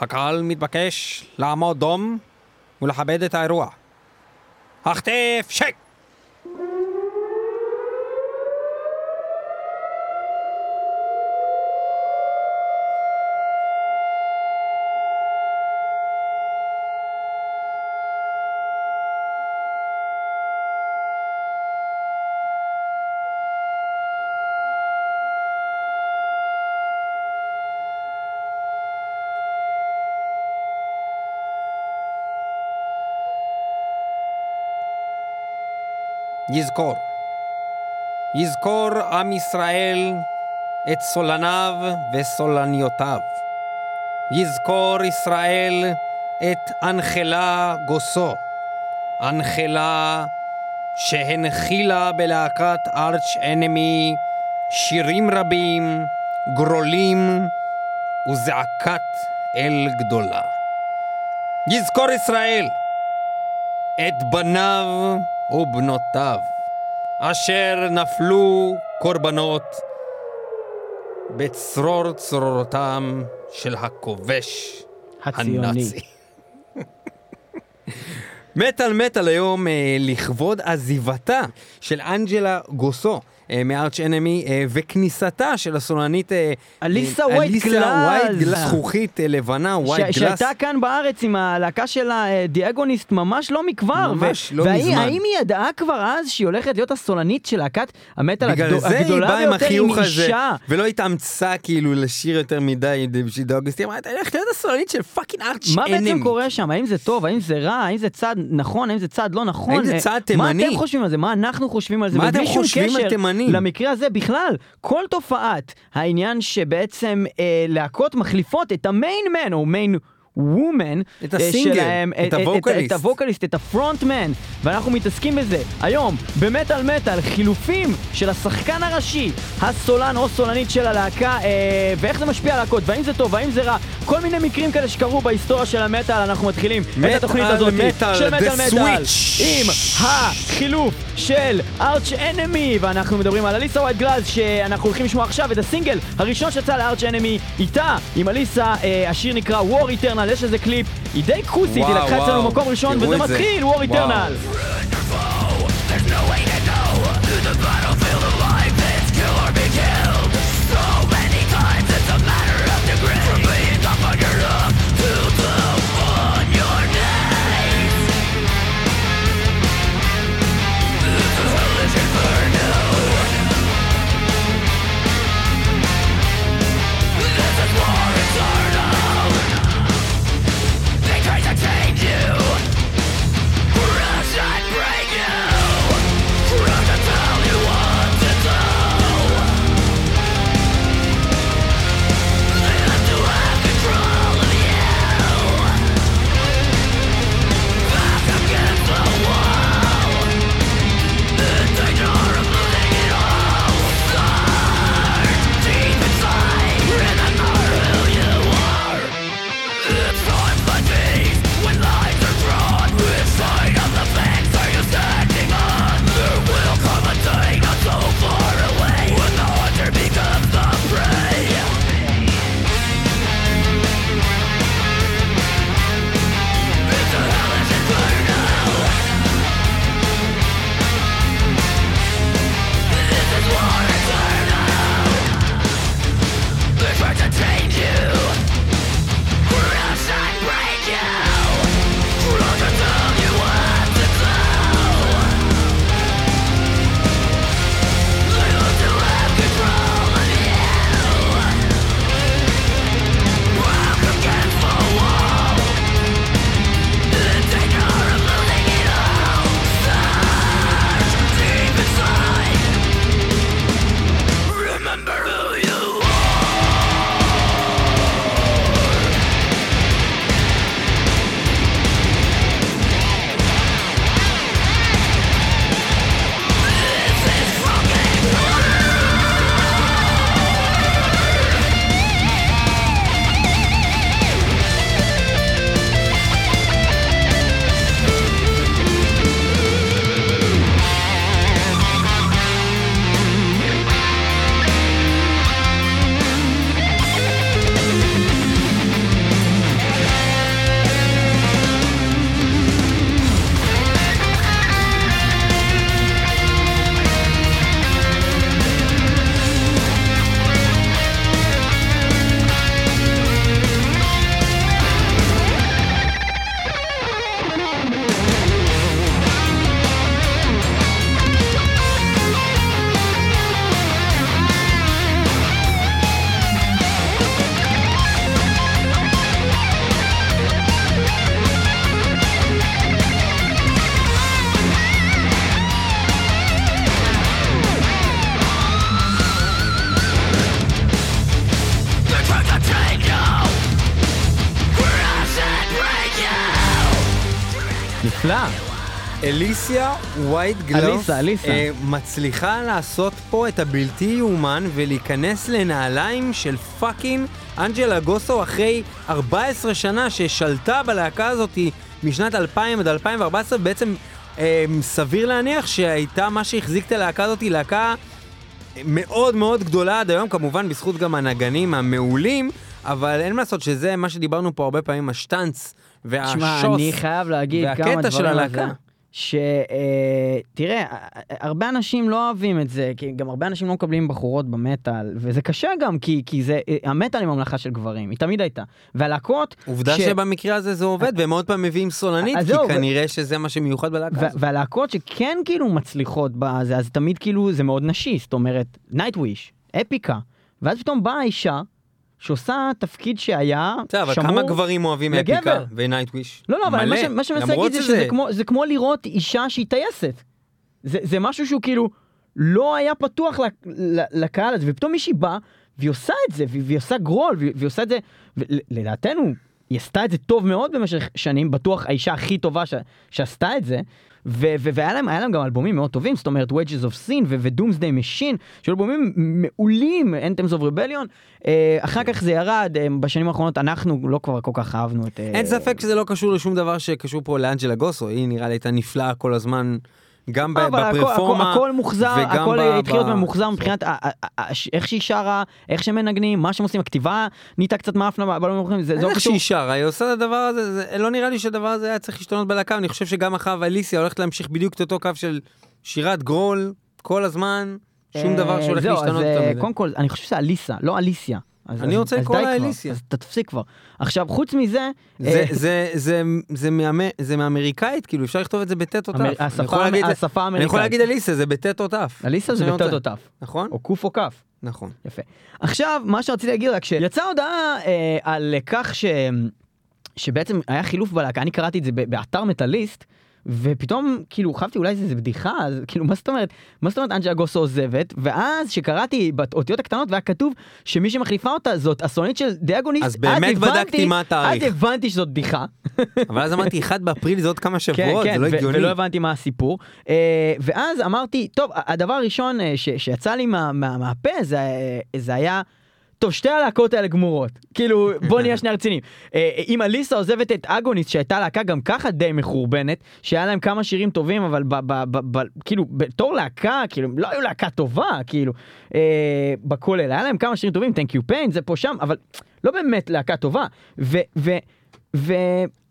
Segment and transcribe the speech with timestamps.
[0.00, 2.18] הקהל מתבקש לעמוד דום
[2.82, 3.68] ולכבד את האירוע.
[4.84, 5.74] החטף שק!
[36.66, 36.96] יזכור.
[38.34, 40.14] יזכור עם ישראל
[40.92, 41.74] את סולניו
[42.12, 43.20] וסולניותיו.
[44.30, 45.84] יזכור ישראל
[46.42, 48.36] את אנחלה גוסו.
[49.20, 50.26] אנחלה
[50.96, 54.16] שהנחילה בלהקת ארץ' אנמי
[54.70, 56.06] שירים רבים,
[56.54, 57.48] גרולים
[58.30, 59.06] וזעקת
[59.56, 60.42] אל גדולה.
[61.70, 62.68] יזכור ישראל
[64.08, 64.86] את בניו
[65.50, 66.40] ובנותיו,
[67.20, 69.62] אשר נפלו קורבנות
[71.36, 73.22] בצרור צרורתם
[73.52, 74.82] של הכובש
[75.24, 75.68] הציוני.
[75.68, 76.00] הנאצי.
[78.56, 81.40] מטאל מטאל היום אה, לכבוד עזיבתה
[81.80, 83.20] של אנג'לה גוסו.
[83.50, 86.52] אה, מארץ' אנמי, אה, וכניסתה של הסולנית אה,
[86.82, 87.64] אליסה ווייט
[88.38, 90.14] גלאס, זכוכית לבנה, ווייט גלאס.
[90.18, 94.12] שהייתה כאן בארץ עם הלהקה שלה, דיאגוניסט, ממש לא מכבר.
[94.12, 94.98] ממש לא והאם- מזמן.
[94.98, 98.88] האם היא ידעה כבר אז שהיא הולכת להיות הסולנית של להקת המטאל בגלל הגדול- זה
[98.88, 100.50] היא הגדולה באה עם ביותר עם החיוך הזה, אישה?
[100.68, 105.02] ולא התאמצה כאילו לשיר יותר מדי בשביל דאוגוסט, היא אמרה, אתה הולך להיות הסולנית של
[105.02, 106.70] פאקינג ארץ' מה בעצם אנמי." קורה שם?
[106.70, 107.26] האם זה טוב?
[107.26, 107.72] האם זה רע?
[107.74, 108.90] האם זה צעד נכון?
[108.90, 109.74] האם זה צעד לא נכון?
[109.74, 110.68] האם זה צעד מה תימני?
[110.68, 111.16] אתם חושבים על זה?
[111.16, 112.18] מה אנחנו חושבים על זה?
[112.18, 113.54] מה אתם חושבים על קשר תימנים?
[113.54, 119.98] למקרה הזה בכלל, כל תופעת העניין שבעצם אה, להקות מחליפות את המיין מן או מיין
[120.36, 121.82] וומן את הסינגר,
[122.26, 122.86] את הווקליסט.
[122.86, 124.32] את הווקליסט, את הפרונטמן,
[124.64, 129.30] ואנחנו מתעסקים בזה היום במטאל מטאל, חילופים של השחקן הראשי,
[129.62, 133.50] הסולן או סולנית של הלהקה, אה, ואיך זה משפיע על להקות, והאם זה טוב, והאם
[133.50, 137.72] זה רע, כל מיני מקרים כאלה שקרו בהיסטוריה של המטאל, אנחנו מתחילים את התוכנית הזאת
[137.72, 139.02] מטאל, של מטאל מטאל.
[139.38, 139.66] עם
[140.00, 145.58] החילוף של ארץ' אנמי, ואנחנו מדברים על אליסה ווייט גלאז, שאנחנו הולכים לשמוע עכשיו את
[145.58, 150.58] הסינגל הראשון שיצא לארץ' אנמי, איתה, עם אליסה, אה, השיר נקרא War Eternal, יש איזה
[150.58, 152.42] קליפ, היא די כוסית, היא לקחה אצלנו.
[152.42, 153.16] מקום ראשון, וזה.
[153.16, 153.92] מתחיל, War.
[153.92, 154.95] Eternal.
[350.66, 351.48] גלוף אליסה, אליסה.
[351.48, 357.26] אה, מצליחה לעשות פה את הבלתי יאומן ולהיכנס לנעליים של פאקינג
[357.58, 361.58] אנג'לה גוסו אחרי 14 שנה ששלטה בלהקה הזאת
[362.02, 363.94] משנת 2000 עד 2014, בעצם
[364.38, 367.94] אה, סביר להניח שהייתה מה שהחזיק את הלהקה הזאת, להקה
[368.84, 372.50] מאוד מאוד גדולה עד היום, כמובן בזכות גם הנגנים המעולים,
[372.84, 375.74] אבל אין מה לעשות שזה מה שדיברנו פה הרבה פעמים, השטאנץ
[376.04, 376.34] והשוס.
[376.34, 378.68] תשמע, אני חייב להגיד כמה והקטע של הלהקה.
[379.16, 380.84] שתראה,
[381.40, 385.42] הרבה אנשים לא אוהבים את זה, כי גם הרבה אנשים לא מקבלים בחורות במטאל, וזה
[385.42, 388.62] קשה גם, כי, כי זה, אה, המטאל היא ממלכה של גברים, היא תמיד הייתה.
[388.94, 389.56] והלהקות...
[389.66, 392.68] עובדה ש- שבמקרה הזה זה עובד, והם עוד פעם מביאים סולנית, אז כי זהו, ו-
[392.68, 394.40] כנראה שזה מה שמיוחד בלהקה הזאת.
[394.40, 400.18] והלהקות שכן כאילו מצליחות בזה, אז תמיד כאילו זה מאוד נשי, זאת אומרת, נייטוויש, אפיקה,
[400.62, 401.60] ואז פתאום באה אישה
[402.18, 405.14] שעושה תפקיד שהיה בסדר, אבל שמור כמה גברים אוהבים.
[405.14, 406.42] אפיקה ונייטוויש?
[406.48, 406.88] לא, לא, אבל.
[407.08, 410.22] מה שאני מנסה להגיד זה שזה- כמו, זה כמו לראות אישה שהיא טייסת.
[410.82, 411.88] זה, זה משהו שהוא כאילו
[412.36, 413.38] לא היה פתוח
[414.12, 415.38] לקהל הזה, ופתאום מישהי באה
[415.78, 417.98] והיא עושה את זה, והיא, עושה גרול, והיא, עושה את זה,
[418.36, 419.32] ולדעתנו,
[419.70, 422.74] היא עשתה את זה טוב מאוד במשך שנים, בטוח האישה הכי טובה ש,
[423.10, 423.80] שעשתה את זה.
[424.26, 428.74] והיה להם, להם גם אלבומים מאוד טובים, זאת אומרת Wages of Sin ו-Doomsday Machine, שהיו
[428.74, 431.06] אלבומים מעולים, Anthems of Rebellion.
[431.46, 435.20] אה, אחר כך זה ירד, אה, בשנים האחרונות אנחנו לא כבר כל כך אהבנו את...
[435.20, 438.54] אה, אין ספק שזה לא קשור לשום דבר שקשור פה לאנג'לה גוסו, היא נראה לי
[438.54, 439.78] הייתה נפלאה כל הזמן,
[440.30, 443.96] גם אבל הכל- בפרפורמה, הכל, מוחזר, הכל התחיל להיות ממוחזר מבחינת ה-
[444.54, 447.26] ש- איך שהיא שרה, איך שמנגנים, מה שהם עושים, הכתיבה
[447.58, 449.30] נהייתה קצת מאפנה באלבומים האחרונים, זה זה לא איך קשור.
[449.32, 452.18] שהיא שרה, היא עושה את הדבר הזה, זה- לא נראה לי שהדבר הזה היה צריך
[452.18, 455.40] להשתנות בלהקה, אני חושב שגם אחריו אליסיה הולכת להמשיך בדיוק את אותו קו של
[455.82, 456.72] שירת גרול
[457.02, 457.76] כל הזמן,
[458.22, 459.60] שום אה, דבר שהולך להשתנות אה, יותר מזה.
[459.60, 461.38] קודם כל, אני חושב שזה אליסה, לא אליסיה.
[461.68, 462.92] אז- אני רוצה לקרוא לה אליסיה.
[462.92, 463.62] אז תפסיק כבר.
[463.98, 468.68] עכשיו, חוץ מזה, זה, אה, זה, זה, זה, מאמר- זה מאמריקאית, כאילו אפשר לכתוב את
[468.68, 469.18] זה בטט או תף.
[469.38, 470.72] השפה השפה אני יכול האמריקאית.
[470.82, 472.22] להגיד אליסה, זה בטט או תף.
[472.24, 472.92] אליסה זה רוצה.
[472.92, 473.68] או תף, נכון?
[473.72, 474.42] או קוף או כף.
[474.62, 474.90] נכון.
[475.04, 475.22] יפה.
[475.60, 479.04] עכשיו, מה שרציתי להגיד רק שיצאה הודעה אה, על כך ש...
[480.16, 483.04] שבעצם היה חילוף בלהקה, אני קראתי את זה באתר מטאליסט,
[483.48, 486.48] ופתאום כאילו חשבתי אולי זה, זה בדיחה, אז כאילו מה זאת אומרת,
[486.82, 490.52] מה זאת אומרת אנג'לה גוסו עוזבת, ואז שקראתי באותיות הקטנות והיה כתוב
[490.84, 494.62] שמי שמחליפה אותה זאת הסולנית של דיאגוניסט, אז באמת בדקתי מה התאריך.
[494.62, 495.64] אז הבנתי שזאת בדיחה.
[496.30, 498.78] אבל אז אמרתי, 1 באפריל זה עוד כמה כן, שבועות, כן, זה לא הגיוני.
[498.78, 499.78] ולא הבנתי מה הסיפור.
[500.08, 500.14] אה,
[500.60, 504.70] ואז אמרתי, טוב, הדבר הראשון אה, ש- שיצא לי מה- מה- מהפה זה, אה,
[505.16, 505.62] זה היה...
[506.18, 507.50] טוב, שתי הלהקות האלה גמורות.
[507.74, 509.00] כאילו, בוא נהיה שנייה רציניים.
[509.34, 513.84] אה, אם אליסה עוזבת את אגוניסט, שהייתה להקה גם ככה די מחורבנת, שהיה להם כמה
[513.84, 518.18] שירים טובים, אבל ב, ב, ב, ב, כאילו, בתור להקה, כאילו, לא היו להקה טובה,
[518.26, 518.52] כאילו,
[518.94, 520.12] אה, בכולל.
[520.12, 522.16] היה להם כמה שירים טובים, Thank you pain, זה פה שם, אבל
[522.64, 523.66] לא באמת להקה טובה.
[523.98, 524.18] ו...
[524.36, 524.50] ו
[525.16, 525.34] ו...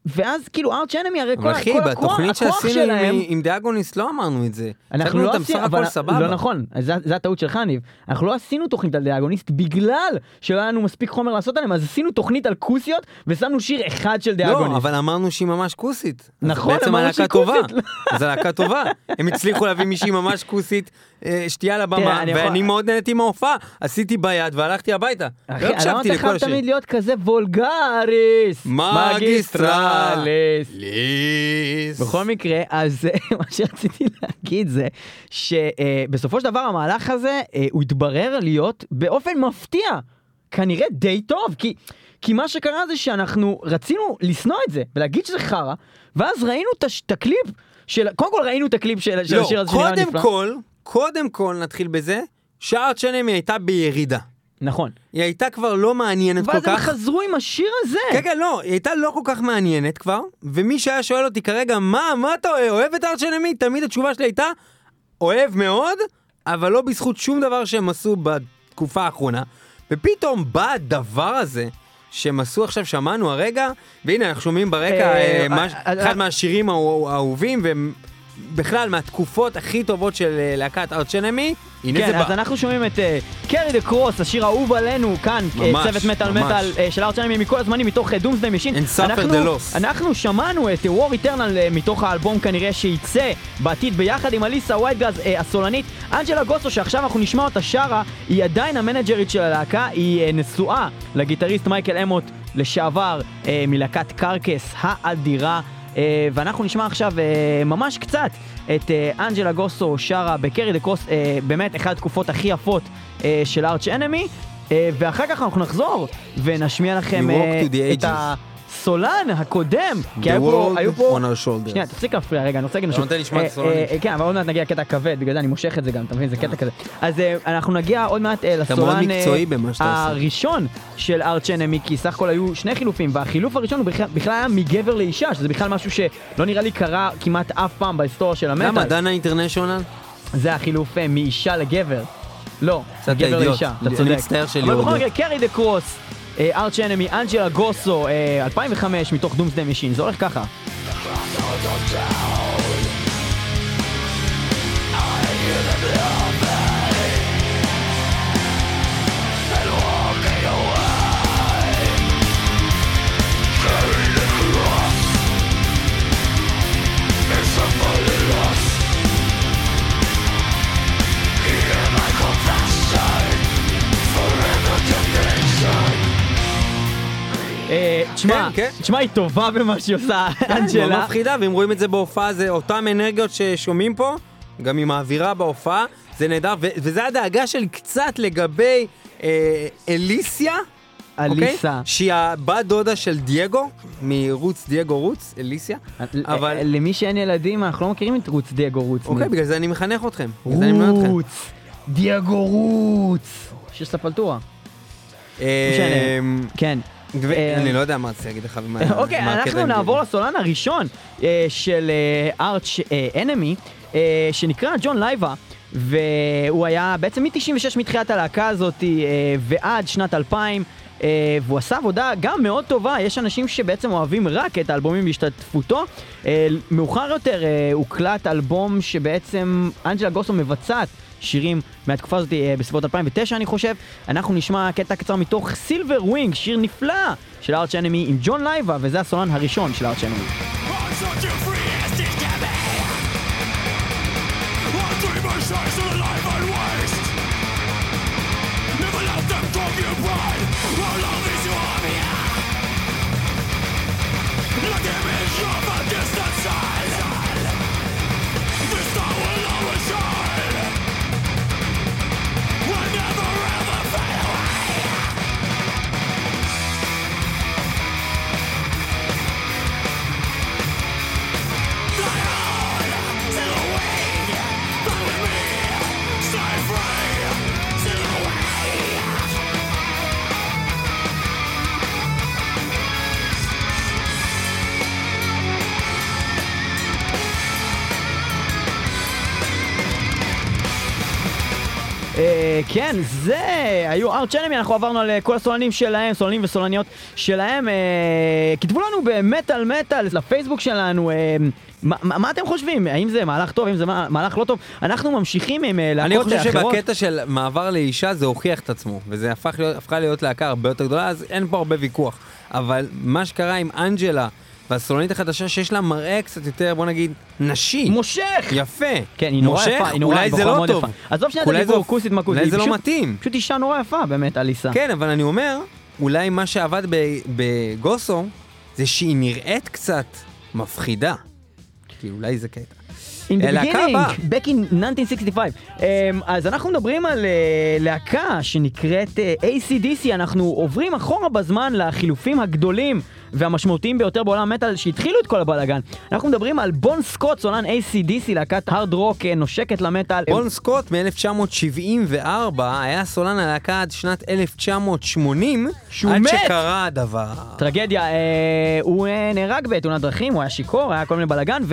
[0.05, 4.09] ואז כאילו ארץ' אנמי הרי כל, אחי, כל הכוח, בתוכנית שעשינו עם- עם דיאגוניסט לא
[4.09, 4.71] אמרנו את זה.
[4.91, 6.19] אנחנו לא עשינו, אבל סבבה.
[6.19, 10.57] לא נכון, זה, זה הטעות שלך ניב, אנחנו לא עשינו תוכנית על דיאגוניסט בגלל שלא
[10.57, 14.33] היה לנו מספיק חומר לעשות עליהם, אז עשינו תוכנית על כוסיות ושמנו שיר אחד של
[14.35, 14.71] דיאגוניסט.
[14.71, 16.29] לא, אבל אמרנו שהיא ממש כוסית.
[16.41, 17.53] נכון, אמרנו שהיא טובה.
[17.62, 17.77] כוסית.
[18.12, 18.83] אז הלהקה טובה.
[19.09, 20.91] הם הצליחו להביא מישהי ממש כוסית,
[21.25, 21.47] אה,
[22.21, 23.55] אני יכול- ואני מאוד נהניתי מההופעה.
[23.81, 25.27] עשיתי ביד והלכתי הביתה.
[25.47, 26.38] אחי, לא למה אתה חייב.
[26.38, 28.65] תמיד להיות כזה וולגריס?
[29.95, 30.69] מגיסטרליס.
[30.69, 32.01] מגיסטרליס.
[32.01, 33.07] בכל מקרה, אז
[33.39, 34.87] מה שרציתי להגיד זה
[35.31, 39.89] שבסופו של דבר המהלך הזה, אה, הוא התברר להיות באופן מפתיע,
[40.51, 41.73] כנראה די טוב, כי,
[42.21, 45.73] כי מה שקרה זה שאנחנו רצינו לשנוא את זה ולהגיד שזה חרא,
[46.15, 47.47] ואז ראינו את הקליפ
[47.87, 50.21] של, קודם כל ראינו את הקליפ של, של לא, השיר הזה שנראה קודם נפלא.
[50.21, 52.21] כל, קודם כל נתחיל בזה,
[52.59, 54.19] שארט שנמי הייתה בירידה.
[54.62, 54.91] נכון.
[55.13, 56.81] היא הייתה כבר לא מעניינת כל ואז הם כך.
[56.83, 57.97] חזרו עם השיר הזה.
[58.12, 61.79] כן, כן, לא, היא הייתה לא כל כך מעניינת כבר, ומי שהיה שואל אותי כרגע,
[61.79, 63.53] מה, מה אתה אוהב, אוהב את ארט שנמי?
[63.55, 64.45] תמיד התשובה שלי הייתה,
[65.21, 65.97] אוהב מאוד,
[66.47, 69.43] אבל לא בזכות שום דבר שהם עשו בתקופה האחרונה.
[69.91, 71.67] ופתאום בא הדבר הזה,
[72.12, 73.69] שהם עשו עכשיו, שמענו הרגע,
[74.05, 77.93] והנה אנחנו שומעים ברקע אה, אה, אה, אחד מהשירים האהו- האהובים, והם
[78.56, 82.34] בכלל מהתקופות הכי טובות של אה, להקת ארט שנמי, הנה כן, זה אז בא.
[82.34, 83.00] אנחנו שומעים את
[83.48, 86.32] קרי דה קרוס, השיר האהוב עלינו כאן, אה, ממש, צוות מטאל.
[86.32, 88.75] מטאל אה, של ארצ'נמי מכל הזמנים מתוך דומסדי משין.
[89.46, 89.77] Loss.
[89.77, 95.39] אנחנו שמענו את וור איטרנל מתוך האלבום כנראה שייצא בעתיד ביחד עם אליסה וייטגז אה,
[95.39, 95.86] הסולנית.
[96.13, 100.88] אנג'לה גוסו שעכשיו אנחנו נשמע אותה שרה, היא עדיין המנג'רית של הלהקה, היא אה, נשואה
[101.15, 102.24] לגיטריסט מייקל אמוט
[102.56, 103.22] לשעבר
[103.68, 105.62] מלהקת קרקס האדירה.
[105.97, 108.31] אה, ואנחנו נשמע עכשיו אה, ממש קצת
[108.75, 111.05] את אה, אנג'לה גוסו שרה בקרי דה קרוס,
[111.47, 112.83] באמת אחת התקופות הכי יפות
[113.43, 114.27] של ארץ' אנמי,
[114.71, 116.07] ואחר כך אנחנו נחזור
[116.43, 118.54] ונשמיע לכם את ages.
[118.89, 121.18] הסולן הקודם, כי היו פה, היו פה.
[121.68, 123.04] שנייה, תפסיק להפריע רגע, אני רוצה להגיד אתה משהו.
[123.04, 123.86] נותן לשמוע את אה, הסולנים.
[123.92, 126.06] אה, כן, אבל עוד מעט נגיע לקטע הכבד, בגלל זה אני מושך את זה גם,
[126.06, 126.30] אתה מבין?
[126.30, 126.72] זה קטע כזה.
[127.01, 130.06] אז אה, אנחנו נגיע עוד מעט אה, אתה לסולן אה.
[130.08, 134.48] הראשון של ארץ' אנמי, כי סך הכל היו שני חילופים, והחילוף הראשון הוא בכלל- היה
[134.48, 138.68] מגבר לאישה, שזה בכלל משהו שלא נראה לי קרה כמעט אף פעם בהיסטוריה של המטאל.
[138.68, 138.84] למה?
[138.86, 139.82] דנה אינטרנשיונל?
[140.34, 142.04] זה החילוף אה, מאישה לגבר.
[142.62, 143.32] לא, אידיוט.
[143.32, 144.12] לאישה, אתה אני צודק.
[144.12, 144.94] מצטער שלי אבל בכל.
[144.96, 145.98] מקרה, קרי דה קרוס,
[146.39, 150.44] ארץ' אנמי, אנג'לה גוסו, אה, 2005 מתוך דומסדי משין, זה הולך ככה.
[178.15, 178.81] תשמע, כן, כן.
[178.81, 181.03] תשמע, היא טובה במה שהיא עושה, לא אנג'לה.
[181.03, 184.15] מפחידה, ואם רואים את זה בהופעה, זה אותן אנרגיות ששומעים פה,
[184.62, 185.86] גם עם האווירה בהופעה,
[186.17, 188.88] זה נהדר, וזה הדאגה שלי קצת לגבי
[189.24, 190.55] אה, אליסיה.
[191.19, 191.69] אליסה.
[191.69, 191.81] אוקיי?
[191.86, 193.69] שהיא הבת דודה של דייגו,
[194.01, 195.77] מרוץ דייגו רוץ, אליסיה.
[196.25, 196.57] אבל...
[196.57, 199.05] אה, למי שאין ילדים, אנחנו לא מכירים את רוץ דייגו רוץ.
[199.05, 200.29] אוקיי, בגלל זה אני מחנך אתכם.
[200.43, 201.51] רוץ,
[201.88, 203.48] דייגו רוץ.
[203.74, 204.38] שיש ספלטורה.
[205.41, 206.19] אה,
[206.57, 206.79] כן.
[207.31, 208.60] אה, אני לא יודע מה רציתי להגיד לך.
[208.63, 210.01] ומה- אוקיי, אנחנו נעבור.
[210.01, 210.88] לסולן הראשון
[211.24, 211.91] אה, של
[212.41, 212.79] ארץ'
[213.22, 213.55] אנמי,
[214.31, 215.34] שנקרא ג'ון לייבה,
[215.74, 218.89] והוא היה בעצם מ-96 מתחילת הלהקה הזאת אה,
[219.39, 220.63] ועד שנת 2000.
[221.00, 221.03] Uh,
[221.41, 225.84] והוא עשה עבודה גם מאוד טובה, יש אנשים שבעצם אוהבים רק את האלבומים בהשתתפותו.
[226.24, 226.27] Uh,
[226.72, 230.88] מאוחר יותר uh, הוקלט אלבום שבעצם אנג'לה גוסו מבצעת
[231.19, 233.75] שירים מהתקופה הזאת uh, בסביבות 2009 אני חושב.
[234.07, 236.93] אנחנו נשמע קטע קצר מתוך סילבר ווינג, שיר נפלא
[237.41, 240.64] של ארץ' עם ג'ון לייבה, וזה הסולן הראשון של ארץ'.
[292.67, 293.39] כן, זה
[293.89, 296.85] היו ארץ' אנמי, אנחנו עברנו על אה, כל הסולנים שלהם, סולנים וסולניות
[297.15, 297.69] שלהם.
[297.69, 297.74] אה,
[298.62, 301.15] כתבו לנו במטאל מטאל, לפייסבוק שלנו, אה,
[301.83, 302.88] מה, אתם חושבים?
[302.88, 304.59] האם זה מהלך טוב, האם זה מה- מהלך לא טוב?
[304.81, 306.74] אנחנו ממשיכים עם אה, אני להקות חושב אחרות.
[306.74, 310.69] שבקטע של מעבר לאישה זה הוכיח את עצמו, וזה הפך להיות, הפכה להיות להקה הרבה
[310.69, 312.17] יותר גדולה, אז אין פה הרבה ויכוח.
[312.53, 314.27] אבל מה שקרה עם אנג'לה
[314.69, 317.89] והסולנית החדשה, שיש לה מראה קצת יותר, בוא נגיד, נשי.
[317.89, 318.45] מושך!
[318.51, 318.86] יפה.
[319.17, 320.77] כן, היא נורא מושך, יפה, היא נורא אולי זה לא טוב.
[320.77, 320.88] יפה.
[321.10, 322.39] עזוב שנייה את הדיבור, זה- כוסית מכוסית.
[322.39, 323.17] אולי זה לא מתאים.
[323.19, 324.74] פשוט אישה נורא יפה, באמת, אליסה.
[324.74, 325.60] כן, אבל אני אומר,
[326.01, 326.84] אולי מה שעבד
[327.36, 328.25] בגוסו,
[328.75, 330.05] זה שהיא נראית קצת
[330.55, 331.15] מפחידה.
[332.00, 332.75] כאילו, אולי זה קטע.
[333.29, 335.51] In the להקה beginning, back in 1965.
[335.77, 335.81] Um,
[336.25, 337.25] אז אנחנו מדברים על uh,
[337.84, 343.01] להקה שנקראת uh, ACDC, אנחנו עוברים אחורה בזמן לחילופים הגדולים
[343.36, 345.80] והמשמעותיים ביותר בעולם המטאל שהתחילו את כל הבלאגן.
[346.12, 350.24] אנחנו מדברים על בון סקוט, סולן ACDC, להקת הארד רוק אה, נושקת למטאל.
[350.30, 356.30] בון סקוט מ-1974 היה סולן הלהקה עד שנת 1980, שהוא עד מת!
[356.46, 357.27] שקרה הדבר.
[357.58, 361.63] טרגדיה, אה, הוא אה, נהרג בתאונת דרכים, הוא היה שיכור, היה כל מיני בלאגן,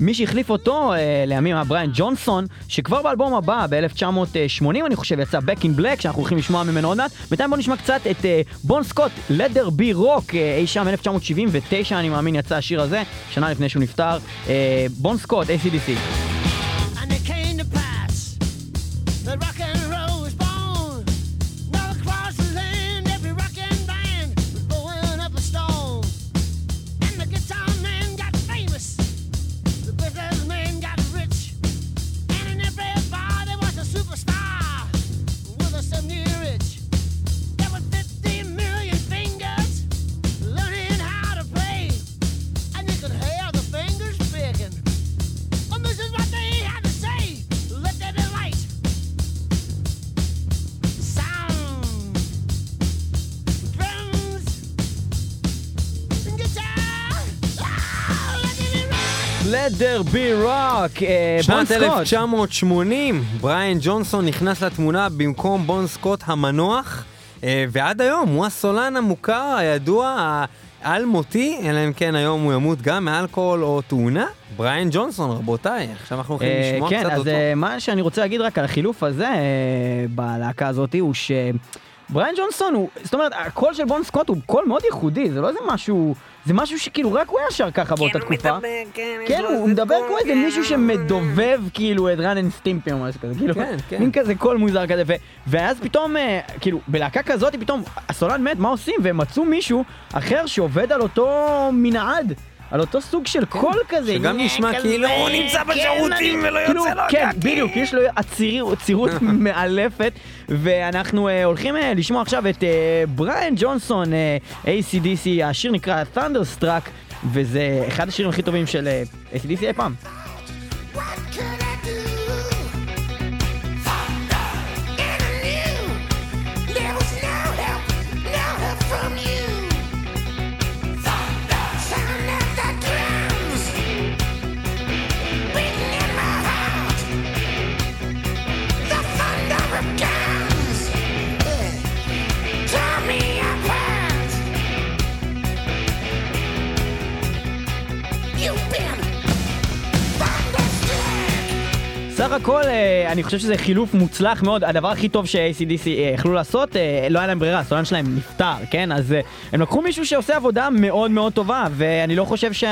[0.00, 5.38] ומי שהחליף אותו אה, לימים היה בריאן ג'ונסון, שכבר באלבום הבא, ב-1980 אני חושב, יצא
[5.38, 7.10] Back in Black, שאנחנו הולכים לשמוע ממנו עוד מעט.
[7.30, 11.98] בינתיים בואו נשמע קצת את אה, בון סקוט, Leather Be Rock, אה, אי שם 1979
[11.98, 14.18] אני מאמין יצא השיר הזה, שנה לפני שהוא נפטר.
[14.48, 16.25] אה, בון סקוט, ACDC.
[59.76, 61.82] Let there be rock, בון שנת סקוט.
[61.82, 67.04] 1980, בריאן ג'ונסון נכנס לתמונה במקום בון סקוט המנוח,
[67.44, 70.44] אה, ועד היום הוא הסולן המוכר, הידוע,
[70.82, 74.26] האלמותי, אלא אם כן היום הוא ימות גם מאלכוהול או תאונה.
[74.56, 77.30] בריאן ג'ונסון, רבותיי, עכשיו אנחנו הולכים אה, לשמוע כן, קצת אז אותו.
[77.30, 81.30] אה, מה שאני רוצה להגיד רק על החילוף הזה אה, בלהקה הזאת הוא ש...
[82.08, 85.48] בריאן ג'ונסון הוא, זאת אומרת, הקול של בון סקוט הוא קול מאוד ייחודי, זה לא
[85.48, 88.58] איזה משהו, זה משהו שכאילו רק הוא היה שר ככה באותה תקופה.
[89.26, 93.34] כן, הוא מדבר כמו איזה מישהו שמדובב כאילו את רן אנד סטימפי או משהו כזה,
[93.38, 93.98] כאילו, כן, כן.
[94.00, 95.14] מין כזה קול מוזר כזה, ו-
[95.46, 98.94] ואז פתאום, אה, כאילו, בלהקה כזאת פתאום הסולן מת, מה עושים?
[99.02, 101.28] והם מצאו מישהו אחר שעובד על אותו
[101.72, 102.34] מנעד.
[102.70, 104.12] על אותו סוג של קול כזה.
[104.12, 104.18] כן.
[104.18, 107.38] שגם נשמע כזה, כאילו הוא נמצא כן, בשירותים אני- ולא כאילו, יוצא לו כן, הקקי.
[107.40, 109.10] בדיוק, יש לו עציר- עצירות
[109.44, 110.12] מאלפת,
[110.48, 112.68] ואנחנו אה, הולכים אה, לשמוע עכשיו את אה,
[113.08, 114.04] בריאן ג'ונסון,
[114.64, 116.90] ACDC, השיר נקרא Thunderstruck,
[117.32, 118.88] וזה אחד השירים הכי טובים של
[119.32, 119.94] ACDC אי פעם.
[120.94, 120.98] What
[121.34, 121.65] could I
[152.26, 152.36] thunderstruck.
[152.36, 154.64] סך הכל, אה, אני חושב שזה חילוף מוצלח מאוד.
[154.64, 158.54] הדבר הכי טוב ש-ACDC אה, יכלו לעשות, אה, לא היה להם ברירה, הסולן שלהם נפטר,
[158.70, 158.92] כן?
[158.92, 159.14] אז
[159.52, 162.64] הם לקחו מישהו שעושה עבודה מאוד מאוד טובה, ואני לא חושב ש...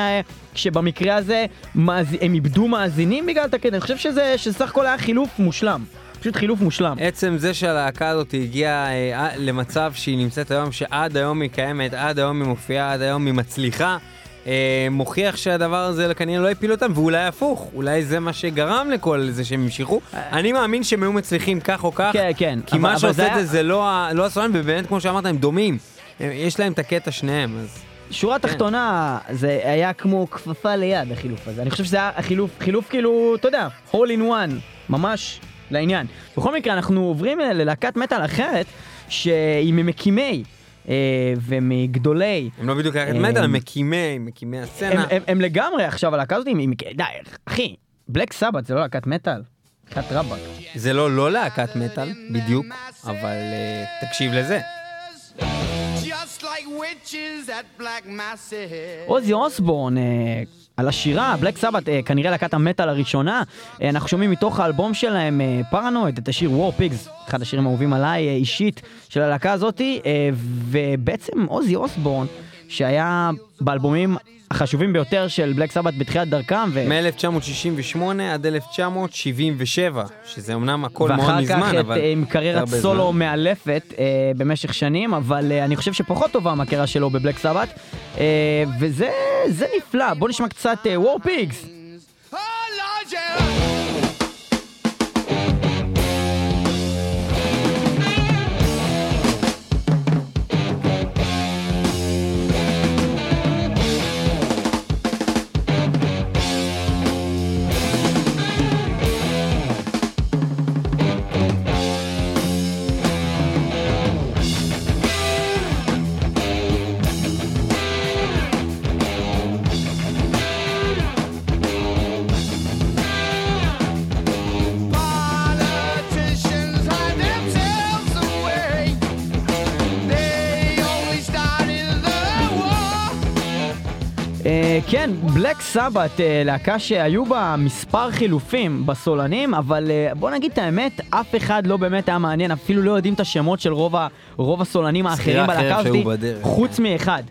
[0.54, 1.46] שבמקרה הזה.
[2.20, 5.84] הם איבדו מאזינים בגלל התקד, אני חושב שזה, שסך הכל היה חילוף מושלם.
[6.20, 6.96] פשוט חילוף מושלם.
[7.00, 8.88] עצם זה שהלהקה הזאת הגיעה
[9.36, 13.34] למצב שהיא נמצאת היום, שעד היום היא קיימת, עד היום היא מופיעה, עד היום היא
[13.34, 13.96] מצליחה,
[14.46, 14.52] אה,
[14.90, 19.44] מוכיח שהדבר הזה כנראה לא הפיל אותם, ואולי הפוך, אולי זה מה שגרם לכל זה
[19.44, 20.00] שהם המשיכו.
[20.14, 22.58] אני מאמין שהם היו מצליחים כך או כך, כן, כן.
[22.66, 25.26] כי אבל- מה אבל שעושה זה את זה זה לא לא הסולן, ובאמת, כמו שאמרת,
[25.26, 25.78] הם דומים.
[26.20, 27.78] יש להם את הקטע שניהם, אז...
[28.10, 31.62] שורה תחתונה, זה היה כמו כפפה ליד החילוף הזה.
[31.62, 34.52] אני חושב שזה היה החילוף, חילוף כאילו, אתה יודע, all in one,
[34.88, 36.06] ממש לעניין.
[36.36, 38.66] בכל מקרה, אנחנו עוברים אה, ללהקת מטאל אחרת,
[39.08, 40.63] שהיא ממקימי אה,
[41.40, 42.50] ומגדולי.
[42.60, 45.06] הם לא בדיוק להקת הם- מטאל, הם מקימי, מקימי הסצנה.
[45.26, 46.46] הם, לגמרי עכשיו, הלהקה הזאת,
[46.96, 47.02] די,
[47.44, 47.74] אחי,
[48.08, 49.42] בלק סבת זה לא להקת מטאל,
[49.96, 50.38] להקת רבאק.
[50.74, 52.66] זה לא לא להקת מטאל, בדיוק,
[53.04, 54.60] אבל אה, תקשיב לזה.
[56.02, 59.06] Just like witches at black masses.
[59.06, 60.02] עוזי אוסבורן, אה,
[60.76, 63.42] על השירה, בלק סבת, אה, כנראה להקת המטאל הראשונה,
[63.82, 67.92] אה, אנחנו שומעים מתוך האלבום שלהם, אה, פרנואיד, את השיר War Pigs, אחד השירים האהובים
[67.92, 70.00] עליי אישית של הלהקה הזאתי,
[70.70, 72.26] ובעצם עוזי אוסבורן,
[72.68, 74.16] שהיה באלבומים
[74.54, 76.88] החשובים ביותר של בלק סבת בתחילת דרכם, ו...
[76.88, 77.98] מ-1968
[78.32, 81.98] עד 1977, שזה אמנם הכל מאוד ואחר מזמן, כך אבל...
[81.98, 83.18] אה, עם זה קריירת סולו זמן.
[83.18, 84.04] מאלפת אה,
[84.36, 87.68] במשך שנים, אבל אה, אני חושב שפחות טובה מהקריירה שלו בבלק סבת,
[88.18, 89.10] אה, וזה
[89.48, 90.14] זה נפלא.
[90.14, 91.66] בוא נשמע קצת אה, War Pigs.
[92.32, 93.83] Oh,
[134.86, 140.58] כן, בלק סבת, אה, להקה שהיו בה מספר חילופים בסולנים, אבל אה, בוא נגיד את
[140.58, 144.06] האמת, אף אחד לא באמת היה מעניין, אפילו לא יודעים את השמות של רוב, ה,
[144.36, 146.82] רוב הסולנים האחרים אחר בלהקה שהיו הזאת, בדרך, חוץ כן.
[146.82, 147.22] מאחד.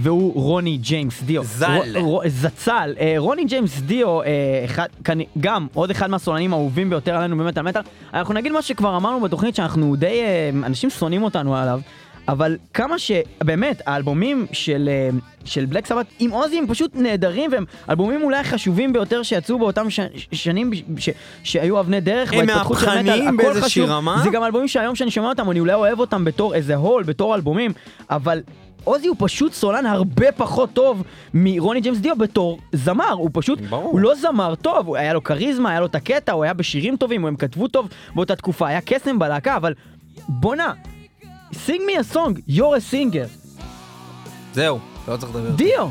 [0.00, 1.44] והוא רוני ג'יימס דיו.
[1.44, 1.94] ז"ל.
[2.26, 2.94] זצ"ל.
[3.00, 4.26] אה, רוני ג'יימס דיו, אה,
[4.64, 7.82] אחד, כנ- גם עוד אחד מהסולנים האהובים ביותר עלינו באמת על מטאל.
[8.14, 11.80] אנחנו נגיד מה שכבר אמרנו בתוכנית, שאנחנו די, אה, אנשים שונאים אותנו עליו.
[12.28, 15.10] אבל כמה שבאמת האלבומים של, אה,
[15.44, 19.90] של בלק סבת עם עוזי הם פשוט נהדרים והם אלבומים אולי החשובים ביותר שיצאו באותם
[19.90, 20.00] ש,
[20.32, 21.08] שנים ש,
[21.42, 23.90] שהיו אבני דרך הם בהתפתחות של מהפכניים מטאל, הכל באיזושהי חשוב.
[23.90, 24.20] רמה.
[24.24, 27.34] זה גם אלבומים שהיום שאני שומע אותם אני אולי אוהב אותם בתור איזה הול, בתור
[27.34, 27.72] אלבומים,
[28.10, 28.40] אבל
[28.84, 31.02] עוזי הוא פשוט סולן הרבה פחות טוב
[31.34, 33.92] מרוני ג'יימס דיו בתור זמר, הוא פשוט, ברור.
[33.92, 36.96] הוא לא זמר טוב, הוא היה לו כריזמה, היה לו את הקטע, הוא היה בשירים
[36.96, 39.74] טובים, הם כתבו טוב באותה תקופה, היה קסם בלהקה, אבל
[40.28, 40.72] בואנה,
[41.52, 43.28] sing me a song, you're a singer,
[44.54, 45.50] זהו, לא צריך לדבר.
[45.56, 45.88] דיו.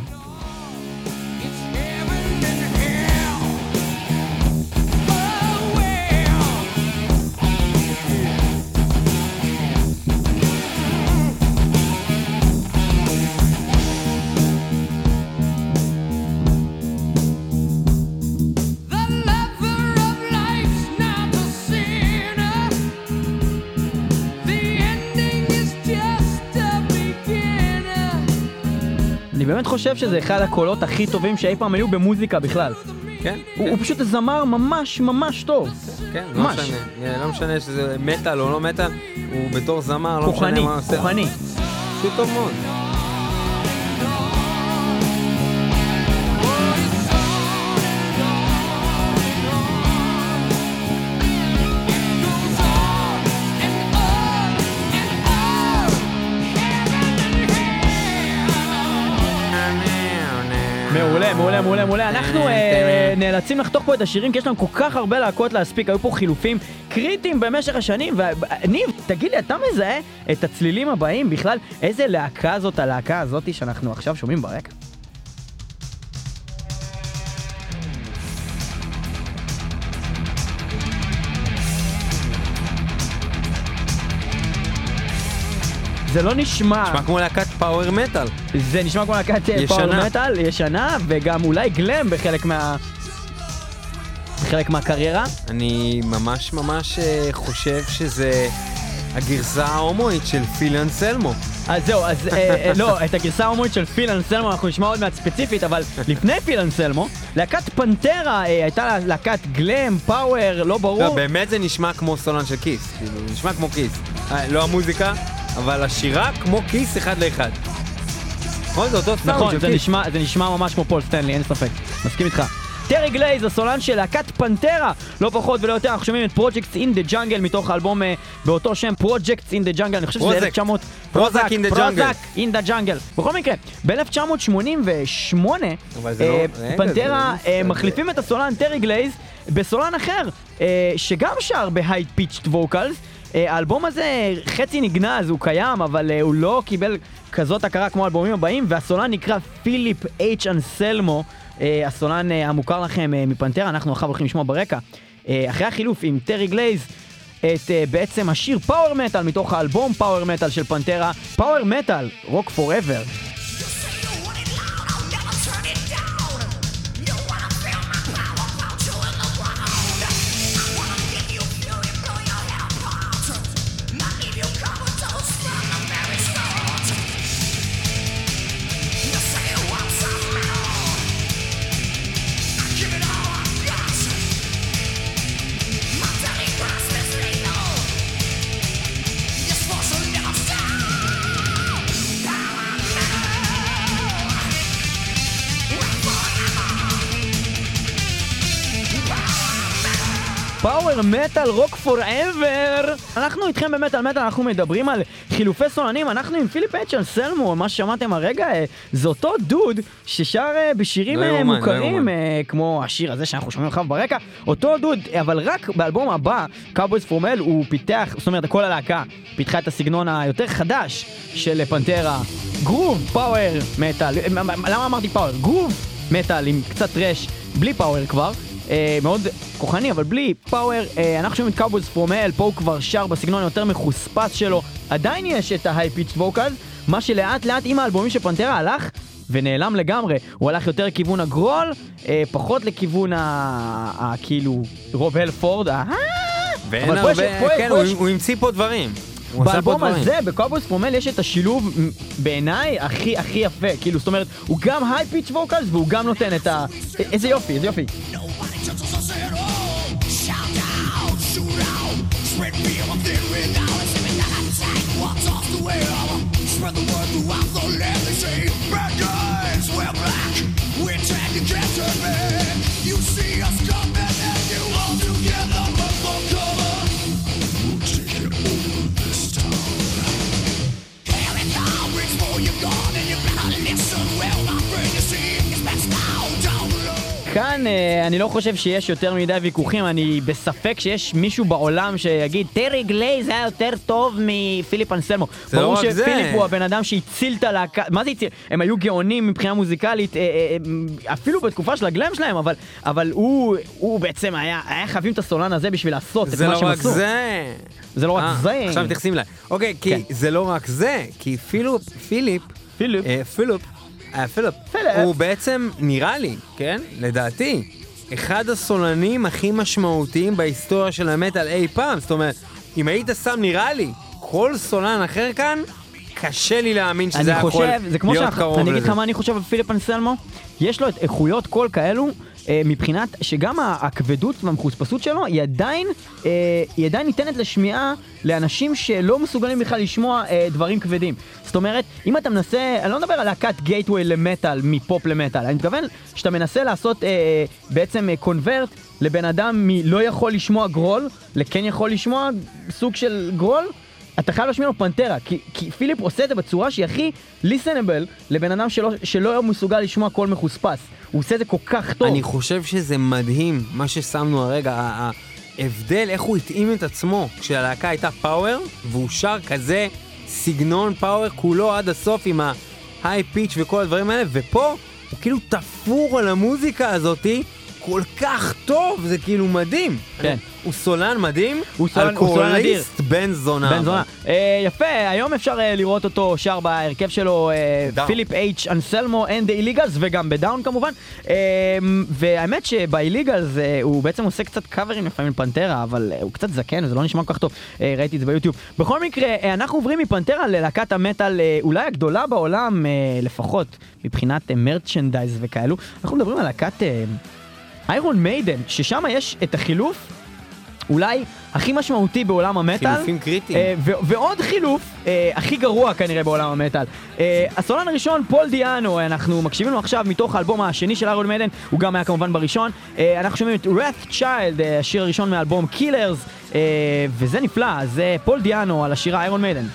[29.47, 32.73] באמת חושב שזה אחד הקולות הכי טובים שאי פעם היו במוזיקה בכלל.
[33.21, 35.69] כן, הוא הוא פשוט זמר ממש ממש טוב.
[36.13, 36.59] כן, לא ממש.
[36.59, 36.77] משנה.
[37.03, 38.91] אה, לא משנה שזה מטאל או לא מטאל,
[39.31, 40.97] הוא בתור זמר, לא משנה כוחני, מה הוא עושה.
[40.97, 41.25] כוחני.
[41.99, 42.86] פשוט טוב מאוד.
[61.61, 62.19] מעולה, מעולה, מעולה.
[62.19, 65.89] אנחנו אה, נאלצים לחתוך פה את השירים כי יש לנו כל כך הרבה להקות להספיק,
[65.89, 66.57] היו פה חילופים
[66.89, 68.15] קריטיים במשך השנים.
[68.17, 69.99] וניב, תגיד לי, אתה מזהה
[70.31, 71.57] את הצלילים הבאים בכלל?
[71.81, 74.76] איזה להקה זאת הלהקה הזאתי שאנחנו עכשיו שומעים ברקע?
[86.13, 88.27] זה לא נשמע, נשמע כמו להקת פאוור מטאל.
[88.71, 89.67] זה נשמע כמו להקת אה.
[89.67, 92.75] פאוור מטאל, ישנה, וגם אולי גלם בחלק מה...
[94.43, 95.23] בחלק מהקריירה.
[95.49, 98.49] אני ממש ממש אה, חושב שזה
[99.15, 101.33] הגרסה ההומואית של פיל אנסלמו.
[101.67, 104.99] אז זהו, אז אה, אה, לא, את הגרסה ההומואית של פיל אנסלמו אנחנו נשמע עוד
[104.99, 110.77] מעט ספציפית, אבל לפני פיל אנסלמו, להקת פנטרה אה, הייתה לה להקת גלם, פאוור, לא
[110.77, 111.03] ברור.
[111.03, 112.81] לא, באמת זה נשמע כמו סולן של כיס.
[112.97, 113.91] כאילו, נשמע כמו כיס.
[114.31, 115.13] אה, לא המוזיקה,
[115.57, 117.49] אבל השירה כמו כיס אחד לאחד.
[118.69, 119.67] נכון, זה אותו סאונד נכון, זה.
[119.69, 121.69] נשמע, זה נשמע ממש כמו פול סטנלי, אין ספק.
[122.05, 122.43] מסכים איתך.
[122.87, 124.91] טרי גלייז, הסולן של להקת פנטרה,
[125.21, 128.13] לא פחות ולא יותר, אנחנו שומעים את פרויקטס אין דה ג'אנגל מתוך האלבום אה,
[128.45, 130.43] באותו שם, פרויקטס אין דה ג'אנגל, אני חושב שזה פרוזק.
[130.43, 130.81] 1900...
[131.11, 131.75] פרוזק in the jungle.
[131.75, 132.97] פרוזק אין דה ג'אנגל.
[133.17, 133.53] בכל מקרה,
[133.85, 135.37] ב-1988,
[136.01, 139.11] אבל זה לא- פנטרה אה, מחליפים את הסולן טרי גלייז
[139.49, 140.21] בסולן אחר,
[140.61, 142.95] אה, שגם שר בהיי פיצ'ט ווקלס.
[143.47, 146.97] האלבום הזה חצי נגנז, הוא קיים, אבל אה, הוא לא קיבל
[147.31, 151.23] כזאת הכרה כמו האלבומים הבאים, והסולן נקרא פיליפ אייץ' אנסלמו,
[151.61, 154.77] אה, הסולן אה, המוכר לכם אה, מפנטרה, אנחנו עכשיו הולכים לשמוע ברקע.
[155.29, 156.87] אה, אחרי החילוף עם טרי גלייז,
[157.39, 162.49] את אה, בעצם השיר פאוור מטאל מתוך האלבום פאוור מטאל של פנטרה, פאוור מטאל, רוק
[162.49, 163.01] פוראבר.
[163.03, 163.36] פאוור
[201.31, 206.75] מטאל רוק פוראבר אנחנו איתכם במטאל מטאל, אנחנו מדברים על חילופי סולנים, אנחנו עם פיליפ
[206.75, 211.43] אצ'ל סרמו, מה ששמעתם הרגע, אה, זה אותו דוד ששר אה, בשירים לא אה, לא
[211.43, 212.09] מוכרים.
[212.09, 212.13] אה,
[212.47, 217.39] כמו השיר הזה שאנחנו שומעים עכשיו ברקע, אותו דוד, אבל רק באלבום הבא, קאובויז פורמל,
[217.39, 219.03] הוא פיתח, זאת אומרת, כל הלהקה
[219.35, 222.19] פיתחה את הסגנון היותר חדש של פנטרה,
[222.63, 223.37] גרוב פאוור
[223.79, 225.31] מטאל, מה- מה- למה אמרתי פאוור?
[225.41, 225.73] גרוב
[226.11, 227.27] מטאל עם קצת טרש,
[227.59, 228.31] בלי פאוור כבר.
[228.69, 229.21] אה, מאוד
[229.57, 230.81] כוחני, אבל בלי פאוור.
[230.97, 234.61] אה, אנחנו שומעים את קאובויז פרומל, פה הוא כבר שר בסגנון היותר מחוספס שלו.
[234.89, 236.53] עדיין יש את ההיי פיץ' ווקל,
[236.87, 238.89] מה שלאט לאט עם האלבומים של פנטרה הלך
[239.29, 240.15] ונעלם לגמרי.
[240.37, 241.73] הוא הלך יותר לכיוון הגרול,
[242.07, 243.17] אה, פחות לכיוון ה...
[243.99, 244.13] ה...
[244.23, 244.61] כאילו
[244.93, 245.83] רוב הלפורד, ה...
[246.69, 248.93] ואין פה יש- הרבה, פה- כן, פה הוא יש- הוא המציא פה דברים.
[249.37, 249.83] באלבום.
[249.83, 251.77] הזה, בקאובויז פרומל, יש את השילוב
[252.17, 253.67] בעיניי הכי הכי יפה.
[253.81, 256.65] כאילו, זאת אומרת, הוא גם היי פיץ' ווקלס והוא גם נותן את ה...
[257.11, 257.85] איזה יופי, איזה יופי.
[262.37, 266.75] Tread real, I'm thin with hours in the night Take what's off the wheel Spread
[266.75, 270.35] the word throughout the land They say, bad guys, wear black.
[270.79, 272.46] We're taking to get
[287.37, 292.47] כאן אה, אני לא חושב שיש יותר מדי ויכוחים, אני בספק שיש מישהו בעולם שיגיד
[292.53, 295.27] טרי גלייז היה יותר טוב מפיליפ אנסלמו.
[295.47, 296.01] זה לא ברור רק זה.
[296.01, 298.29] שפיליפ הוא הבן אדם שהציל את הלהקה, מה זה הציל?
[298.49, 302.53] הם היו גאונים מבחינה מוזיקלית, אה, אה, אפילו בתקופה של הגלם שלהם, אבל,
[302.85, 306.53] אבל הוא, הוא בעצם היה, היה חייבים את הסולן הזה בשביל לעשות את זה מה
[306.53, 306.91] לא שהם עשו.
[306.91, 307.53] זה.
[307.95, 308.63] זה לא רק זה.
[308.67, 309.25] עכשיו מתייחסים אליי.
[309.51, 310.01] אוקיי, כי כן.
[310.09, 312.41] זה לא רק זה, כי פיליפ, פיליפ,
[312.77, 313.05] פיליפ.
[313.05, 313.61] אה, פיליפ,
[314.33, 314.95] פיליפ, פיליפ.
[315.03, 316.81] הוא בעצם, נראה לי, כן?
[316.99, 317.63] לדעתי,
[318.13, 321.99] אחד הסולנים הכי משמעותיים בהיסטוריה של המטאל אי פעם.
[321.99, 322.35] זאת אומרת,
[322.77, 323.89] אם היית שם, נראה לי,
[324.19, 325.59] כל סולן אחר כאן,
[326.13, 328.91] קשה לי להאמין שזה יכול חושב, זה כמו להיות קרוב אני אגיד לזה.
[328.91, 330.15] לך מה אני חושב על פיליפ אנסלמו,
[330.61, 332.11] יש לו את איכויות קול כאלו, אה,
[332.65, 335.87] מבחינת שגם הכבדות והמחוספסות שלו, היא עדיין,
[336.25, 337.93] אה, היא עדיין ניתנת לשמיעה
[338.25, 341.15] לאנשים שלא מסוגלים בכלל לשמוע אה, דברים כבדים.
[341.45, 345.53] זאת אומרת, אם אתה מנסה, אני לא מדבר על להקת גייטווי למטאל, מפופ למטאל, אני
[345.53, 345.83] מתכוון
[346.15, 348.69] שאתה מנסה לעשות אה, אה, בעצם קונברט
[349.01, 352.29] לבן אדם מלא יכול לשמוע גרול, לכן יכול לשמוע
[352.69, 353.65] סוג של גרול.
[354.19, 357.11] אתה חייב להשמיע לו פנטרה, כי, כי פיליפ עושה את זה בצורה שהיא הכי
[357.43, 360.79] ליסנבל לבן אדם שלא, שלא מסוגל לשמוע קול מחוספס.
[361.11, 362.07] הוא עושה את זה כל כך טוב.
[362.07, 364.73] אני חושב שזה מדהים, מה ששמנו הרגע,
[365.57, 369.87] ההבדל, איך הוא התאים את עצמו כשהלהקה הייתה פאוור, והוא שר כזה
[370.27, 372.41] סגנון פאוור כולו עד הסוף עם
[373.03, 374.75] ההיי פיץ' וכל הדברים האלה, ופה
[375.11, 377.43] הוא כאילו תפור על המוזיקה הזאתי
[377.91, 379.97] כל כך טוב, זה כאילו מדהים.
[380.21, 380.35] כן.
[380.63, 382.57] הוא סולן מדהים, הוא סולן- הוא סולן אדיר.
[382.77, 383.69] אלכוהוליסט בן זונה.
[383.69, 384.03] בן זונה.
[384.27, 387.51] אה, יפה, היום אפשר אה, לראות אותו שר בהרכב שלו,
[387.97, 388.05] אה.
[388.07, 390.91] פיליפ אייץ' אנסלמו אנד איליגלס, וגם בדאון כמובן.
[391.29, 391.35] אה,
[392.09, 396.83] והאמת שבאיליגלס אה, הוא בעצם עושה קצת קאברים לפעמים לפנטרה, אבל אה, הוא קצת זקן
[396.85, 397.51] וזה לא נשמע כל כך טוב.
[397.81, 398.55] אה, ראיתי את זה ביוטיוב.
[398.79, 403.67] בכל מקרה, אה, אנחנו עוברים מפנטרה ללהקת המטאל אה, אולי הגדולה בעולם, אה, לפחות
[404.05, 405.77] מבחינת מרצ'נדייז וכאלו.
[406.03, 406.73] אנחנו מדברים על להקת
[407.89, 410.07] איירון מיידן, ששם יש את החילוף.
[410.89, 411.23] אולי
[411.53, 412.93] הכי משמעותי בעולם המטאל.
[412.93, 413.57] חילופים קריטיים.
[413.59, 416.85] אה, ו- ועוד חילוף, אה, הכי גרוע כנראה בעולם המטאל.
[417.19, 421.47] אה, הסולן הראשון, פול דיאנו, אנחנו מקשיבים לו עכשיו מתוך האלבום השני של איירון מיידן,
[421.69, 422.71] הוא גם היה כמובן בראשון.
[422.97, 426.59] אה, אנחנו שומעים את Wrath Child, אה, השיר הראשון מהאלבום Killers, אה,
[427.17, 429.65] וזה נפלא, זה פול דיאנו על השירה איירון מיידן.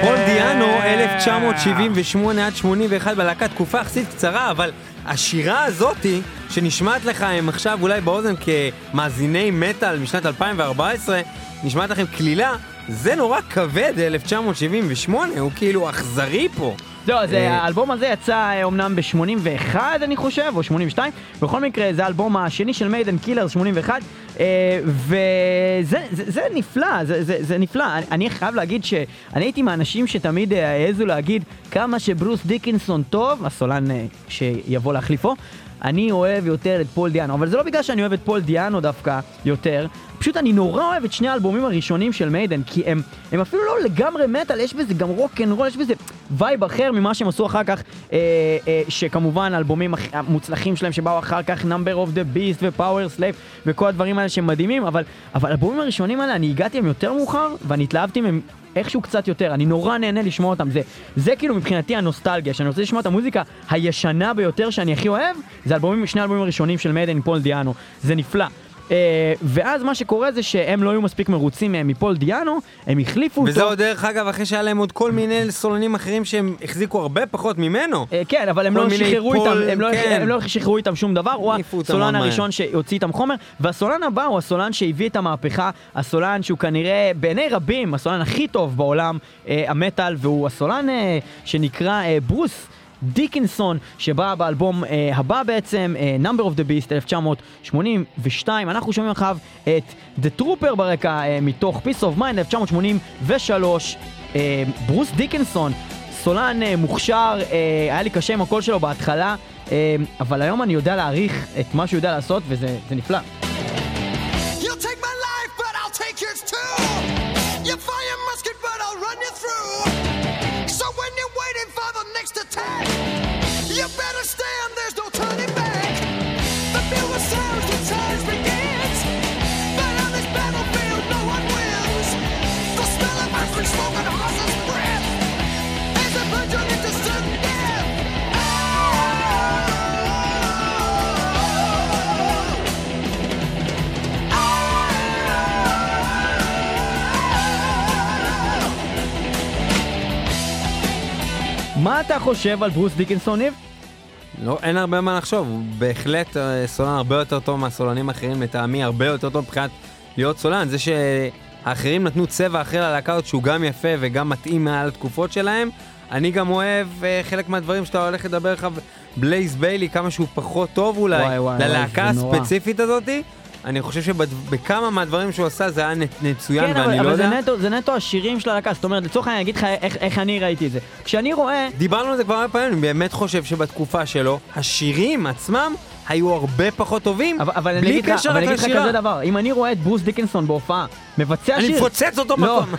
[0.00, 4.72] פול דיאנו, 1978 עד 81 בלהקה, תקופה יחסית קצרה, אבל
[5.06, 11.20] השירה הזאתי, שנשמעת לכם עכשיו אולי באוזן כמאזיני מטאל משנת 2014,
[11.64, 12.54] נשמעת לכם קלילה,
[12.88, 16.74] זה נורא כבד, 1978, הוא כאילו אכזרי פה.
[17.08, 21.92] לא, זה, אה, האלבום הזה יצא אה, אומנם ב-81 אני חושב, או 82, בכל מקרה
[21.92, 24.02] זה האלבום השני של מיידן Killers 81,
[24.40, 27.84] אה, וזה זה, זה נפלא, זה, זה, זה נפלא.
[28.10, 33.90] אני, חייב להגיד שאני הייתי מהאנשים שתמיד אה, העזו להגיד כמה שברוס דיקנסון טוב, הסולן
[33.90, 35.34] אה, שיבוא להחליפו.
[35.84, 38.80] אני אוהב יותר את פול דיאנו, אבל זה לא בגלל שאני אוהב את פול דיאנו
[38.80, 39.86] דווקא יותר,
[40.18, 43.02] פשוט אני נורא אוהב את שני האלבומים הראשונים של מיידן, כי הם,
[43.32, 45.94] הם אפילו לא לגמרי מטאל, יש בזה גם רוק אנד רול, יש בזה
[46.30, 48.18] וייב אחר ממה שהם עשו אחר כך, אה,
[48.68, 53.34] אה, שכמובן האלבומים המוצלחים שלהם שבאו אחר כך, Number of the Beast ו-Powerslave
[53.66, 55.02] וכל הדברים האלה שהם מדהימים, אבל,
[55.34, 58.40] אבל האלבומים הראשונים האלה, אני הגעתי הם יותר מאוחר, ואני התלהבתי מהם
[58.76, 60.80] איכשהו קצת יותר, אני נורא נהנה לשמוע אותם, זה,
[61.16, 65.74] זה כאילו מבחינתי הנוסטלגיה, שאני רוצה לשמוע את המוזיקה הישנה ביותר שאני הכי אוהב, זה
[65.74, 68.46] אלבומים, שני האלבומים הראשונים של מיידן עם פול דיאנו, זה נפלא.
[68.88, 68.90] Uh,
[69.42, 73.50] ואז מה שקורה זה שהם לא היו מספיק מרוצים uh, מפול דיאנו, הם החליפו אותו.
[73.50, 77.26] וזה עוד דרך אגב אחרי שהיה להם עוד כל מיני סולנים אחרים שהם החזיקו הרבה
[77.26, 78.06] פחות ממנו.
[78.12, 80.18] אה, כן, אבל הם לא שחררו איתם, הם לא, כן.
[80.22, 82.50] הם לא שחררו איתם שום דבר, הוא הסולן הראשון.
[82.50, 87.94] שהוציא איתם חומר, והסולן הבא הוא הסולן שהביא את המהפכה, הסולן שהוא כנראה בעיני רבים
[87.94, 92.66] הסולן הכי טוב בעולם אה, המטאל, והוא הסולן אה, שנקרא אה, ברוס.
[93.02, 99.38] דיקינסון שבא באלבום אה, הבא בעצם, אה, Number of the Beast 1982, אנחנו שומעים עכשיו
[99.62, 103.96] את The Trooper ברקע אה, מתוך Peace of Mind 1983,
[104.36, 105.72] אה, ברוס דיקנסון
[106.22, 107.56] סולן אה, מוכשר, אה,
[107.90, 109.36] היה לי קשה עם הקול שלו בהתחלה,
[109.72, 113.18] אה, אבל היום אני יודע להעריך את מה שהוא יודע לעשות, וזה זה נפלא.
[117.88, 120.07] Fire musket, but I'll run you through.
[122.36, 124.72] You better stand.
[124.76, 125.07] There's no
[151.82, 153.54] מה אתה חושב על ברוס דיקנסון, ניב?
[154.42, 158.82] לא, אין הרבה מה לחשוב, הוא בהחלט אה, סולן הרבה יותר טוב מהסולנים האחרים, לטעמי
[158.82, 159.70] הרבה יותר טוב מבחינת
[160.16, 160.68] להיות סולן.
[160.68, 160.76] זה
[161.64, 165.70] האחרים נתנו צבע אחר ללהקה שהוא גם יפה וגם מתאים מעל התקופות שלהם.
[166.10, 168.66] אני גם אוהב אה, חלק מהדברים שאתה הולך לדבר לך,
[169.16, 172.08] בלייז ביילי, כמה שהוא פחות טוב אולי, וואי, וואי, ללהקה.
[172.08, 173.22] הספציפית הזאתי.
[173.68, 177.40] אני חושב שבכמה מהדברים שהוא עשה זה היה מצוין כן, אבל, ואני לא אבל יודע.
[177.40, 180.18] נטו, זה נטו השירים של הלהקה, זאת אומרת, לצורך העניין, אני אגיד לך איך, איך
[180.18, 180.78] אני ראיתי את זה.
[181.04, 181.68] כשאני רואה...
[181.78, 185.74] דיברנו על זה כבר הרבה פעמים, אני באמת חושב שבתקופה שלו, השירים עצמם
[186.08, 188.58] היו הרבה פחות טובים, אבל, אבל אני בלי אגיד לך, קשר אבל רק אני אגיד
[188.58, 188.82] לך לשירה.
[188.82, 190.86] כזה דבר, אם אני רואה את ברוס דיקנסון בהופעה,
[191.18, 191.76] מבצע אני שיר...
[191.76, 192.62] מפוצץ אותו לא.
[192.62, 192.74] מקום.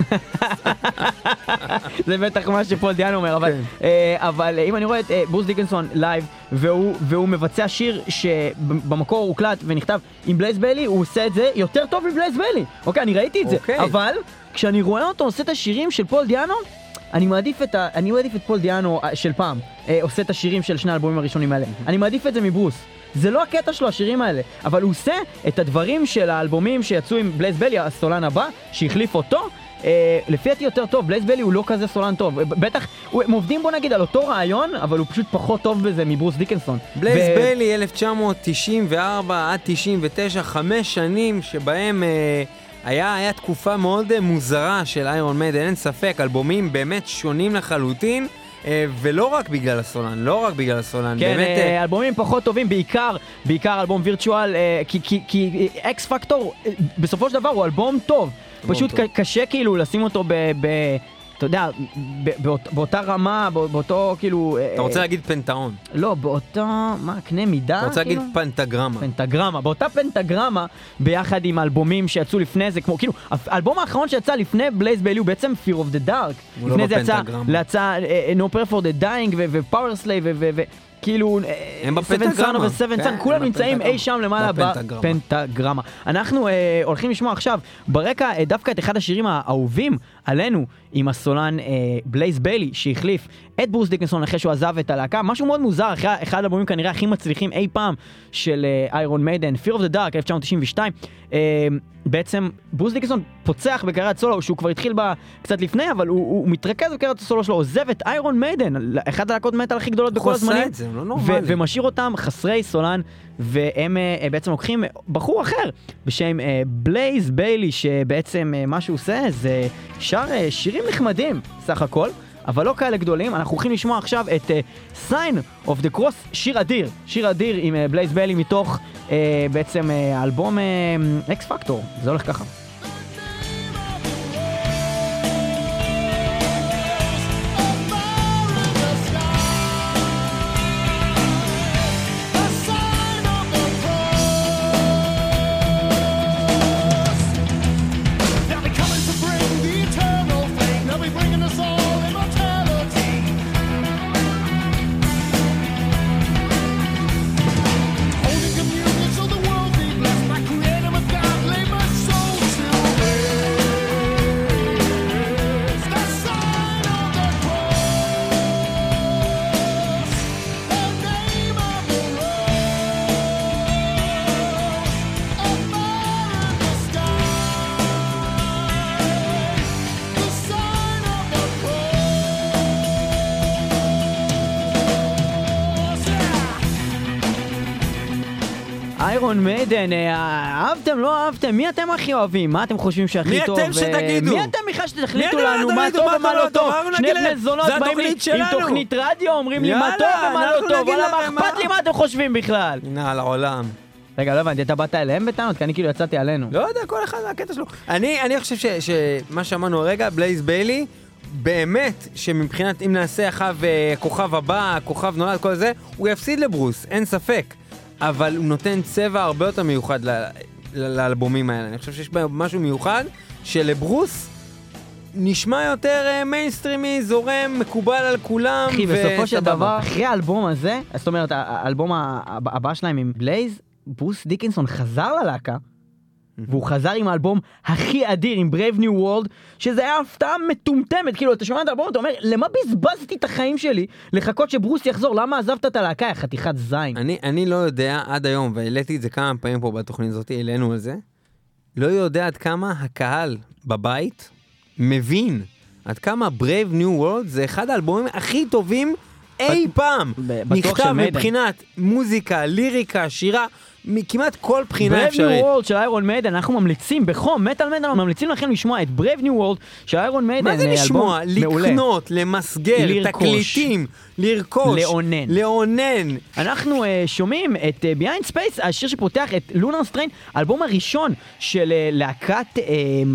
[2.08, 3.62] זה בטח מה שפול דיאנו אומר, אבל, כן.
[3.84, 9.28] אה, אבל אם אני רואה את אה, ברוס דיקנסון לייב, והוא, והוא מבצע שיר שבמקור
[9.28, 12.65] הוקלט ונכתב עם בלייז ביילי, הוא עושה את זה יותר טוב מבלייז ביילי.
[12.86, 13.80] אוקיי, אני ראיתי את זה, אוקיי.
[13.80, 14.13] אבל
[14.54, 16.54] כשאני רואה אותו עושה את השירים של פול דיאנו,
[17.13, 20.30] אני מעדיף את, ה, אני מעדיף את פול דיאנו אה, של פעם, אה, עושה את
[20.30, 21.65] השירים של שני האלבומים הראשונים האלה.
[21.88, 22.76] אני מעדיף את זה מברוס.
[23.15, 25.13] זה לא הקטע שלו, השירים האלה, אבל הוא עושה
[25.48, 29.50] את הדברים של האלבומים שיצאו עם בלייז ביילי, הסולן הבא, שהחליף אותו,
[29.84, 32.41] אה, לפי דעתי יותר טוב, בלייז ביילי הוא לא כזה סולן טוב.
[32.43, 36.06] בטח, הוא- הם עובדים בוא נגיד על אותו רעיון, אבל הוא פשוט פחות טוב בזה
[36.06, 36.78] מברוס דיקנסון.
[36.95, 42.43] בלייז ו- ביילי 1994 עד 99, חמש שנים שבהם אה,
[42.84, 48.28] היה, היה תקופה מאוד אה, מוזרה של איירון מיידן, אין ספק, אלבומים באמת שונים לחלוטין,
[48.65, 51.48] אה, ולא רק בגלל הסולן, לא רק בגלל הסולן, כן, באמת...
[51.58, 53.15] אה, אלבומים פחות טובים, בעיקר,
[53.46, 54.56] בעיקר אלבום וירטואל,
[54.88, 56.54] כי- אקס פקטור,
[56.98, 58.30] בסופו של דבר הוא אלבום טוב.
[58.62, 59.06] אלבום פשוט טוב.
[59.13, 60.34] קשה כאילו לשים אותו ב...
[60.62, 60.98] ב-
[61.39, 61.69] אתה יודע,
[62.39, 64.58] באות- באותה רמה, בא- באותו כאילו...
[64.62, 66.65] אה, אתה רוצה להגיד פנתאון, לא, באותו...
[67.02, 67.78] מה, קנה מידה?
[67.80, 68.34] אתה רוצה להגיד כאילו?
[68.34, 68.99] פנטגרמה.
[68.99, 70.65] פנטגרמה, באותה פנטגרמה
[70.99, 75.28] ביחד עם האלבומים שיצאו לפני זה, כמו כאילו, האלבום האחרון שיצא לפני בלייז ביילי הוא
[75.28, 76.63] בעצם Fear of the Dark.
[76.63, 77.21] לא לפני זה יצא.
[77.62, 80.23] יצא אה, No Prayer for the Dying ו-Power Slave
[80.99, 81.39] וכאילו,
[81.84, 82.60] הם בפנטגרמה.
[82.60, 83.82] ו-Seven כן, Sun, כולם נמצאים.
[83.82, 85.82] אי שם למעלה בפנטגרמה.
[86.08, 89.97] אנחנו אה, הולכים לשמוע עכשיו ברקע אה, דווקא את אחד השירים האהובים
[90.30, 91.65] עלינו עם הסולן אה,
[92.06, 93.28] בלייז ביילי שהחליף
[93.63, 96.92] את ברוס דיקנסון אחרי שהוא עזב את הלהקה, משהו מאוד מוזר, אחרי אחד האלבומים כנראה
[96.92, 97.96] הכי מצליחים אי פעם
[98.32, 100.94] של איירון מיידן, Fear of the Dark 1992.
[101.34, 101.68] אה,
[102.06, 106.48] בעצם ברוס דיקנסון פוצח בקריירת סולו שהוא כבר התחיל בה קצת לפני, אבל הוא, הוא
[106.48, 108.74] מתרכז בקריירת הסולו שלו, עוזב את איירון מיידן,
[109.10, 110.74] אחת הלהקות מטאל הכי גדולות בכל הזמנים.
[110.74, 110.88] זה?
[110.94, 111.39] לא ו-.
[111.44, 113.02] ומשאיר אותם חסרי סולן,
[113.39, 115.69] והם אה, אה, בעצם לוקחים בחור אחר
[116.06, 119.67] בשם אה, בלייז ביילי, שבעצם אה, מה שהוא עושה זה
[119.99, 122.10] שר אה, שירים נחמדים סך הכל.
[122.47, 124.60] אבל לא כאלה גדולים, אנחנו הולכים לשמוע עכשיו את אה,
[125.10, 128.80] Sign of the Cross, שיר אדיר, שיר אדיר עם אה, בלייז ביילי מתוך
[129.12, 130.58] אה, בעצם אה, אלבום
[131.32, 132.68] אקס פקטור, זה הולך ככה.
[189.30, 192.49] איירון מיידן, אה, אהבתם, לא אהבתם, מי אתם הכי אוהבים?
[192.49, 193.59] מה אתם חושבים שהכי מי טוב?
[193.59, 194.36] אתם אה, שתגידו?
[194.36, 196.73] מי אתם בכלל שתחליטו מי אתם לנו מה טוב מה ומה לא טוב?
[196.97, 198.45] שני בני זונות באים לי עם.
[198.51, 201.57] תוכנית רדיו, אומרים לי מה טוב ומה לא טוב, וואלה, מה אכפת?
[201.57, 202.80] לי מה אתם חושבים בכלל?
[202.86, 203.65] הנה על העולם.
[204.17, 205.57] רגע, לא הבנתי, אתה באת אליהם בטענות?
[205.57, 206.47] כי אני כאילו יצאתי עלינו.
[206.51, 207.65] לא יודע, כל אחד מהקטע שלו.
[207.89, 210.86] אני, חושב שמה שאמרנו הרגע, בלייז ביילי,
[211.34, 216.86] באמת, שמבחינת אם נעשה אחאב אה, כוכב הבא, כוכב נולד, כל זה, הוא יפסיד לברוס,
[216.91, 217.53] אין ספק.
[218.02, 220.10] אבל הוא נותן צבע הרבה יותר מיוחד ל-
[220.74, 221.68] ל- לאלבומים האלה.
[221.68, 223.04] אני חושב שיש בהם משהו מיוחד,
[223.43, 224.30] שלברוס
[225.16, 229.39] נשמע יותר אה, מיינסטרימי, זורם, מקובל על כולם, אחי, בסופו של.
[229.39, 235.14] דבר, אחרי האלבום הזה, זאת אומרת, האלבום הבא הבא שלהם עם בלייז, ברוס דיקנסון חזר
[235.24, 235.58] ללהקה,
[236.48, 239.28] והוא חזר עם האלבום הכי אדיר, עם Brave New World,
[239.60, 243.58] שזה היה הפתעה מטומטמת, כאילו, אתה שומע את האלבום, אתה אומר, למה בזבזתי את החיים
[243.58, 245.16] שלי לחכות שברוס יחזור?
[245.16, 246.98] למה עזבת את הלהקה, יא חתיכת זין?
[246.98, 250.72] אני, אני לא יודע עד היום, והעליתי את זה כמה פעמים פה בתוכנית הזאת, העלינו
[250.72, 250.96] על זה,
[251.78, 254.30] לא יודע עד כמה הקהל בבית
[254.78, 255.42] מבין
[255.86, 258.96] עד כמה Brave New World זה אחד האלבומים הכי טובים
[259.40, 260.14] אי פעם
[260.50, 260.92] נכתב.
[260.92, 263.46] מבחינת מוזיקה, ליריקה, שירה,
[263.86, 265.43] מכמעט כל בחינה Brave New אפשרית.
[265.43, 269.39] World של איירון מיידן, אנחנו ממליצים בחום, מטאל מטאל, ממליצים לכם לשמוע את Brave New
[269.39, 270.51] World של איירון מיידן.
[270.51, 271.19] מה זה אה, לשמוע?
[271.25, 273.03] לקנות, למסגר.
[273.03, 275.30] תקליטים, לרכוש, לאונן.
[275.30, 276.15] לאונן.
[276.38, 281.69] אנחנו אה, שומעים את אה, Behind Space, השיר שפותח את Lunar Strain, האלבום הראשון של
[281.70, 282.57] אה, להקת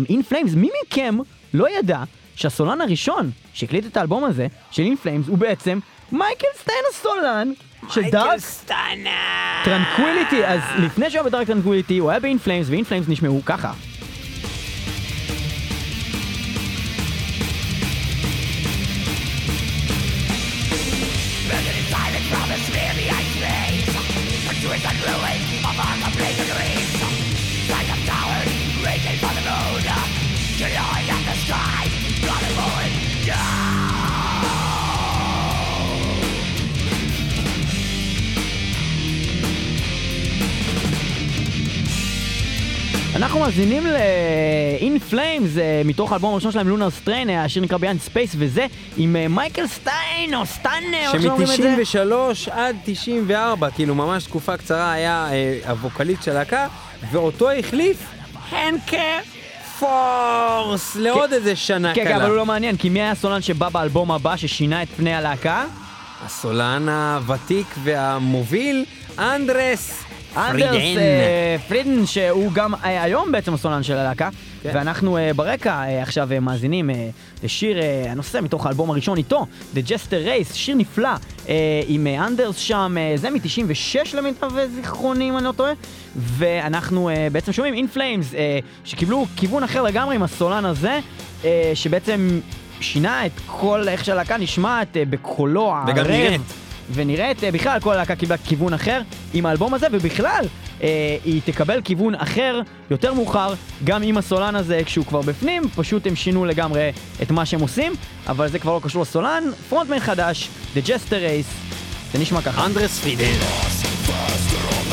[0.09, 0.53] In אה, Flames.
[0.53, 1.17] מי מכם
[1.53, 2.03] לא ידע
[2.35, 5.79] שהסולן הראשון שהקליט את האלבום הזה, של In Flames, הוא בעצם
[6.11, 7.51] מייקל סטאנה הסולן
[7.89, 9.63] של Dark סטאנה.
[9.65, 10.45] Tranquillity.
[10.45, 13.71] אז לפני שהוא היה ב-Dark Tranquillity, הוא היה ב-In Flames, ו-In Flames נשמעו ככה.
[43.25, 47.99] אנחנו מאזינים ל-In Flames אה, מתוך האלבום הראשון שלהם, Lunar Strain, אה, השיר נקרא Behind
[47.99, 48.65] Space, וזה
[48.97, 51.85] עם אה, מייקל סטיין, או סטאנה, או איך שאומרים את זה.
[51.85, 56.67] שמ-93 עד 94, כאילו ממש תקופה קצרה היה אה, הווקליסט של הלהקה,
[57.11, 57.97] ואותו החליף
[58.51, 59.19] הנקה
[59.79, 62.27] פורס לעוד איזה שנה כן, כן, אבל קלה.
[62.27, 65.65] הוא לא מעניין, כי מי היה הסולן שבא באלבום הבא ששינה את פני הלהקה?
[66.25, 68.85] הסולן הוותיק והמוביל,
[69.19, 70.03] אנדרס
[70.37, 70.99] אנדרס פרידן.
[70.99, 74.29] אה, פרידן, שהוא גם אה, היום בעצם הסולן של הלהקה,
[74.63, 74.71] כן.
[74.73, 76.89] ואנחנו אה, ברקע עכשיו מאזינים
[77.43, 77.77] לשיר
[78.09, 81.09] הנושא מתוך האלבום הראשון איתו, The Jester Race, שיר נפלא
[81.87, 85.73] עם אנדרס שם, זה מ-96 למיטב זיכרוני אם אני לא טועה,
[86.15, 88.35] ואנחנו בעצם שומעים In Flames,
[88.83, 90.99] שקיבלו כיוון אחר לגמרי עם הסולן הזה,
[91.73, 92.39] שבעצם
[92.79, 95.89] שינה את כל איך שהלהקה נשמעת בקולו הערב.
[95.89, 96.64] וגם נראית.
[96.93, 99.01] ונראית, אה, בכלל כל הלהקה קיבלה כיוון אחר
[99.33, 100.45] עם האלבום הזה, ובכלל
[100.83, 102.61] אה, היא תקבל כיוון אחר
[102.91, 106.89] יותר מאוחר, גם עם הסולן הזה כשהוא כבר בפנים, פשוט הם שינו לגמרי
[107.21, 107.93] את מה שהם עושים,
[108.27, 111.75] אבל זה כבר לא קשור לסולן, פרונטמן חדש, The Jester Race,
[112.13, 112.65] זה נשמע ככה.
[112.65, 114.84] אנדרס פרידן.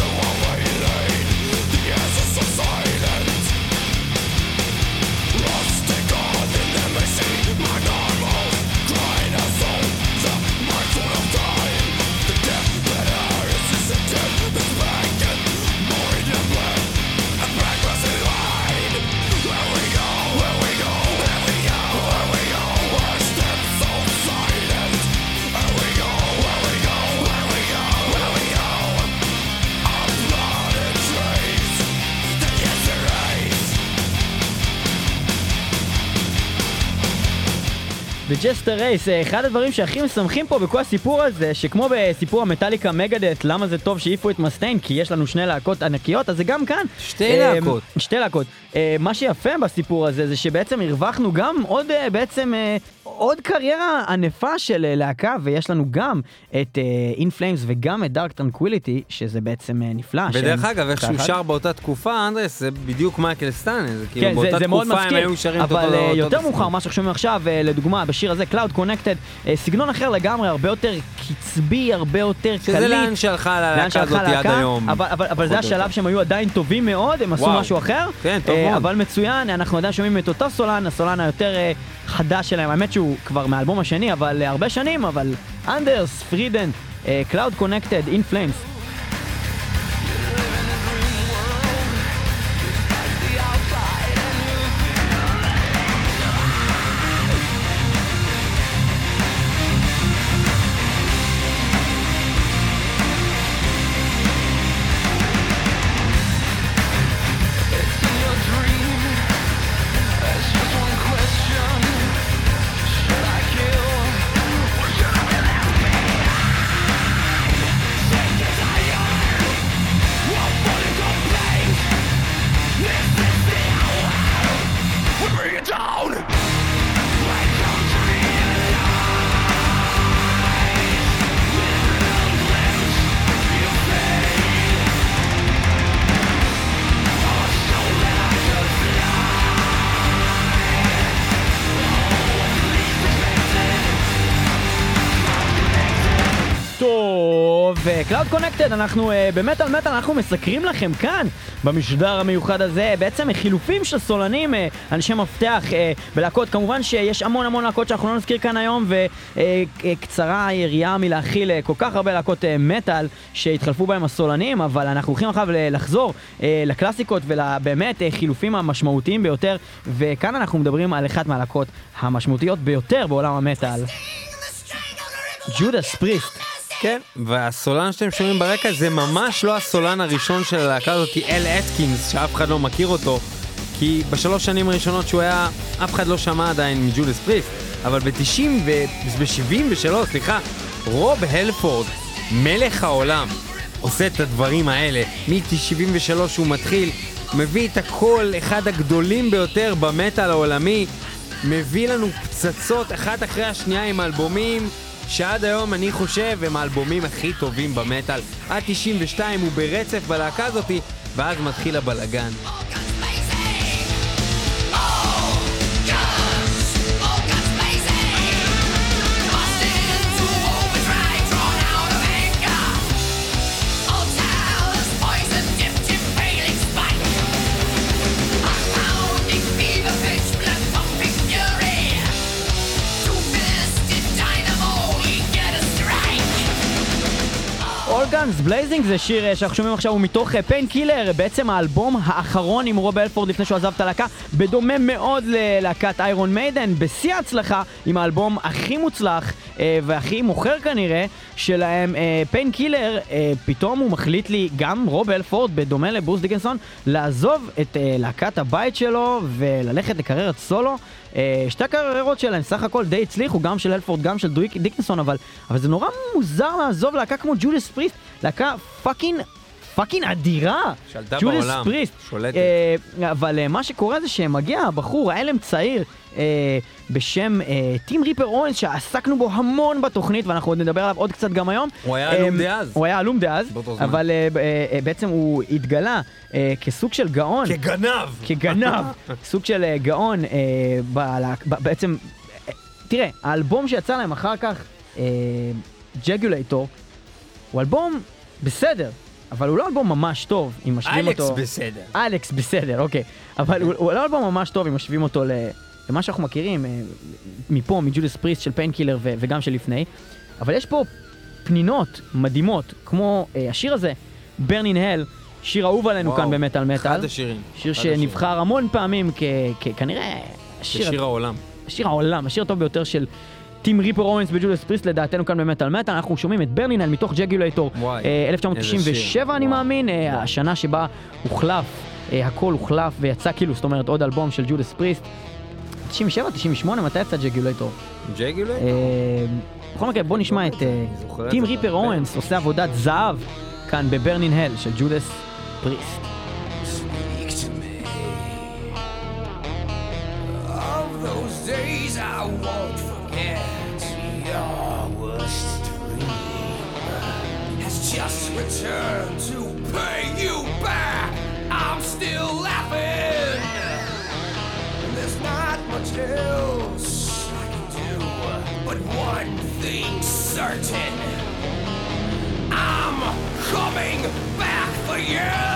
[38.43, 43.45] ו-Jester Race, אה, אחד הדברים שהכי משמחים פה בכל הסיפור הזה, שכמו בסיפור המטאליקה מגאדת',
[43.45, 46.67] למה זה טוב שהעיפו את מסטיין, כי יש לנו שני להקות ענקיות, אז זה גם
[46.67, 46.85] כאן.
[46.99, 47.83] שתי אה, להקות.
[47.97, 48.47] שתי להקות.
[48.77, 52.53] אה, מה שיפה בסיפור הזה, זה שבעצם הרווחנו גם עוד, אה, בעצם,
[53.05, 56.79] עוד קריירה ענפה של אה, להקה, ויש לנו גם את
[57.17, 60.23] In Flames וגם את Dark Tranquillity, שזה בעצם אה, נפלא.
[60.33, 61.19] ודרך אגב, איך שהוא.
[61.19, 64.83] שר באותה תקופה, אנדרס, זה בדיוק מייקל סטאנה, זה כאילו כן, באותה זה, זה תקופה
[64.83, 66.41] הם מזכיר, היו שרים את אותו אבל אה, יותר.
[66.41, 70.95] מאוחר, מה שאנחנו שומעים עכשיו, לדוגמה, בשיר הזה, Cloud Connected, סגנון אחר לגמרי, הרבה יותר
[71.17, 72.63] קצבי, הרבה יותר קליט.
[72.63, 74.91] שזה לאן שהלכה שהלכה הזאת עד הלהקה, היום.
[74.91, 75.91] אבל, אבל, אבל זה השלב.
[75.91, 77.51] שהם היו עדיין טובים מאוד, הם עשו.
[77.51, 78.09] משהו אחר.
[78.23, 78.77] כן, טוב מאוד.
[78.77, 81.55] אבל מצוין, אנחנו עדיין שומעים את אותו סולן, הסולן היותר
[82.13, 85.35] חדש שלהם, האמת שהוא כבר מהאלבום השני, אבל אה, הרבה שנים, אבל
[85.69, 86.71] אנדרס, פרידן,
[87.05, 88.72] Cloud Connected, In
[148.33, 151.27] קונקטד, אנחנו אה, במטאל מטאל, אנחנו מסקרים לכם כאן,
[151.65, 157.47] במשדר המיוחד הזה, בעצם חילופים של סולנים, אה, אנשי מפתח אה, בלהקות, כמובן שיש המון
[157.47, 162.45] המון להקות שאנחנו לא נזכיר כאן היום, וקצרה היריעה מלהכיל אה, כל כך הרבה להקות
[162.45, 168.55] אה, מטאל שהתחלפו בהם הסולנים, אבל אנחנו הולכים עכשיו לחזור אה, לקלאסיקות ולבאמת אה, חילופים
[168.55, 169.57] המשמעותיים ביותר,
[169.87, 171.69] וכאן אנחנו מדברים על אחת מהלהקות
[172.01, 173.85] המשמעותיות ביותר בעולם המטאל,
[175.59, 176.52] ג'ודס פריסט.
[176.83, 182.09] כן, והסולן שאתם שומעים ברקע זה ממש לא הסולן הראשון של הלהקה הזאת, אל אטקינס,
[182.09, 183.21] שאף אחד לא מכיר אותו,
[183.79, 185.49] כי בשלוש שנים הראשונות שהוא היה,
[185.85, 187.49] אף אחד לא שמע עדיין מג'ודס פריסט,
[187.85, 190.39] אבל ב-90 וב-73, סליחה,
[190.87, 191.87] רוב הלפורד,
[192.33, 193.29] מלך העולם,
[193.81, 195.03] עושה את הדברים האלה.
[195.29, 196.91] מ-73 הוא מתחיל,
[197.35, 200.87] מביא את הקול, אחד הגדולים ביותר במטאל העולמי,
[201.45, 204.69] מביא לנו פצצות אחת אחרי השנייה עם אלבומים
[205.13, 208.21] שעד היום אני חושב הם האלבומים הכי טובים במטאל.
[208.49, 210.81] עד 92 הוא ברצף בלהקה הזאתי,
[211.17, 212.31] ואז מתחיל הבלגן.
[238.53, 242.99] Blazing זה שיר אה, שאנחנו שומעים עכשיו הוא מתוך Painkiller, בעצם האלבום האחרון עם רוב
[242.99, 248.39] הלפורד לפני שהוא עזב את הלהקה, בדומה מאוד ללהקת איירון מיידן, בשיא ההצלחה עם האלבום
[248.43, 251.05] הכי מוצלח אה, והכי מוכר כנראה
[251.37, 251.95] שלהם,
[252.31, 252.99] Painkiller,
[253.47, 258.77] פתאום הוא מחליט לי, גם רוב הלפורד, בדומה לברוס דיקנסון, לעזוב את אה, להקת הבית
[258.77, 260.77] שלו וללכת לקריירת סולו.
[261.17, 265.17] אה, שתי הקריירות שלהם סך הכל די הצליחו, גם של הלפורד, גם של דיקנסון, אבל,
[265.51, 269.21] אבל זה נורא מוזר לעזוב להקה כמו ג'ודס פריסט, להקה fucking...
[269.75, 270.73] fucking אדירה!
[270.93, 271.93] שלטה בעולם, פריסט.
[272.11, 272.37] שולטת.
[273.03, 275.85] אה, אבל אה, מה שקורה זה שמגיע הבחור, הלם צעיר,
[276.17, 276.59] אה,
[276.91, 277.47] בשם אה,
[277.87, 281.69] טים ריפר אוונס, שעסקנו בו המון בתוכנית, ואנחנו עוד נדבר עליו עוד קצת גם היום.
[281.85, 282.71] הוא היה אה, אלום דאז.
[282.75, 283.47] הוא היה אלום דאז.
[283.81, 284.43] אבל אה, ב- אה,
[284.73, 286.01] אה, בעצם הוא התגלה
[286.35, 287.47] אה, כסוג של גאון.
[287.47, 288.09] כגנב!
[288.27, 288.85] כגנב,
[289.31, 290.29] סוג של אה, גאון, אה,
[290.93, 291.97] בלהק- ב- בעצם,
[292.49, 292.53] אה,
[292.89, 294.57] תראה, האלבום שיצא להם אחר כך,
[296.07, 296.69] Jugulator,
[297.53, 298.01] הוא אלבום
[298.43, 298.91] בסדר,
[299.33, 301.35] אבל הוא לא אלבום ממש טוב, אם משווים אלכס אותו...
[301.35, 301.81] בסדר.
[301.97, 303.03] אלכס בסדר, אוקיי.
[303.39, 305.31] אבל הוא, הוא לא אלבום ממש טוב אם משווים אותו ל-
[305.91, 306.71] למה שאנחנו מכירים, אה,
[307.51, 309.85] מפה, מ-Judas Priest של Painkiller ו- וגם של לפני.
[310.41, 310.83] אבל יש פה
[311.45, 313.93] פנינות מדהימות, כמו אה, השיר הזה,
[314.39, 315.05] Burn in Hell,
[315.43, 316.75] שיר אהוב עלינו וואו, כאן במטאל מטאל.
[316.77, 317.43] אחד השירים.
[317.57, 318.01] שיר אחד השירים.
[318.01, 319.23] שנבחר המון פעמים כ-
[319.61, 320.21] כ- כנראה
[320.61, 321.35] השיר, בשיר העולם.
[321.69, 323.07] שיר העולם, השיר הטוב ביותר של
[323.63, 326.87] טים ריפר אורנס ב-Judas Priest לדעתנו כאן במטאל מטאל, אנחנו שומעים את Burn in Hell
[326.87, 327.25] מתוך איזה
[328.29, 329.37] 1997 שיר.
[329.37, 329.47] אני.
[329.47, 330.23] מאמין, אה.
[330.23, 330.87] השנה שבה
[331.23, 331.65] הוחלף,
[332.13, 335.03] אה, הכל הוחלף ויצא כאילו, זאת אומרת עוד אלבום של Judas Priest.
[335.91, 337.71] 97, 98, מתי יצא Jugulator?
[338.19, 338.51] Jugulator?
[338.51, 339.27] אה,
[339.77, 340.55] בכל מקרה בוא נשמע את
[341.03, 341.73] זוכר את טים ריפר.
[341.73, 343.17] אורנס עושה עבודת זהב
[343.71, 345.11] כאן בברנין הל של ג'ודס
[345.63, 346.01] פריסט.
[351.03, 353.52] Those days I won't forget.
[354.33, 356.09] Your worst dream
[357.61, 361.13] has just returned to pay you back.
[361.51, 363.43] I'm still laughing.
[364.95, 367.99] There's not much else I can do,
[368.65, 370.95] but one thing's certain.
[372.51, 373.01] I'm
[373.53, 374.01] coming
[374.39, 375.52] back for you.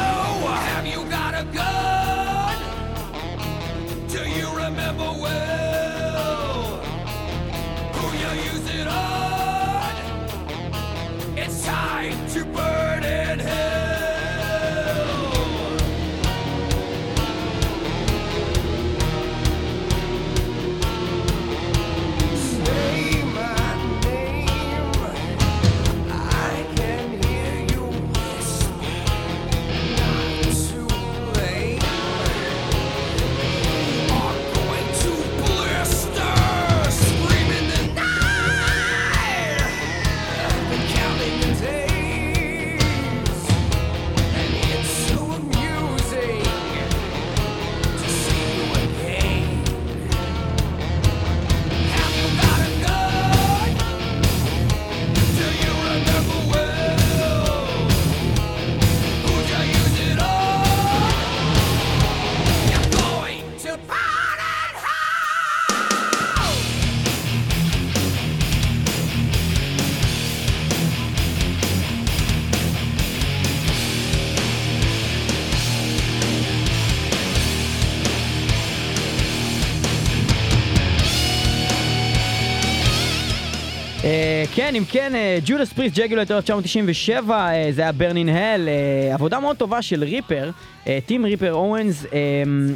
[84.67, 85.13] כן, אם כן,
[85.45, 90.05] Judas Priest, Jugulator 1997, אה, זה היה Burn in Hell, אה, עבודה מאוד טובה של
[90.05, 90.51] ריפר,
[91.07, 92.07] טים ריפר אורנס,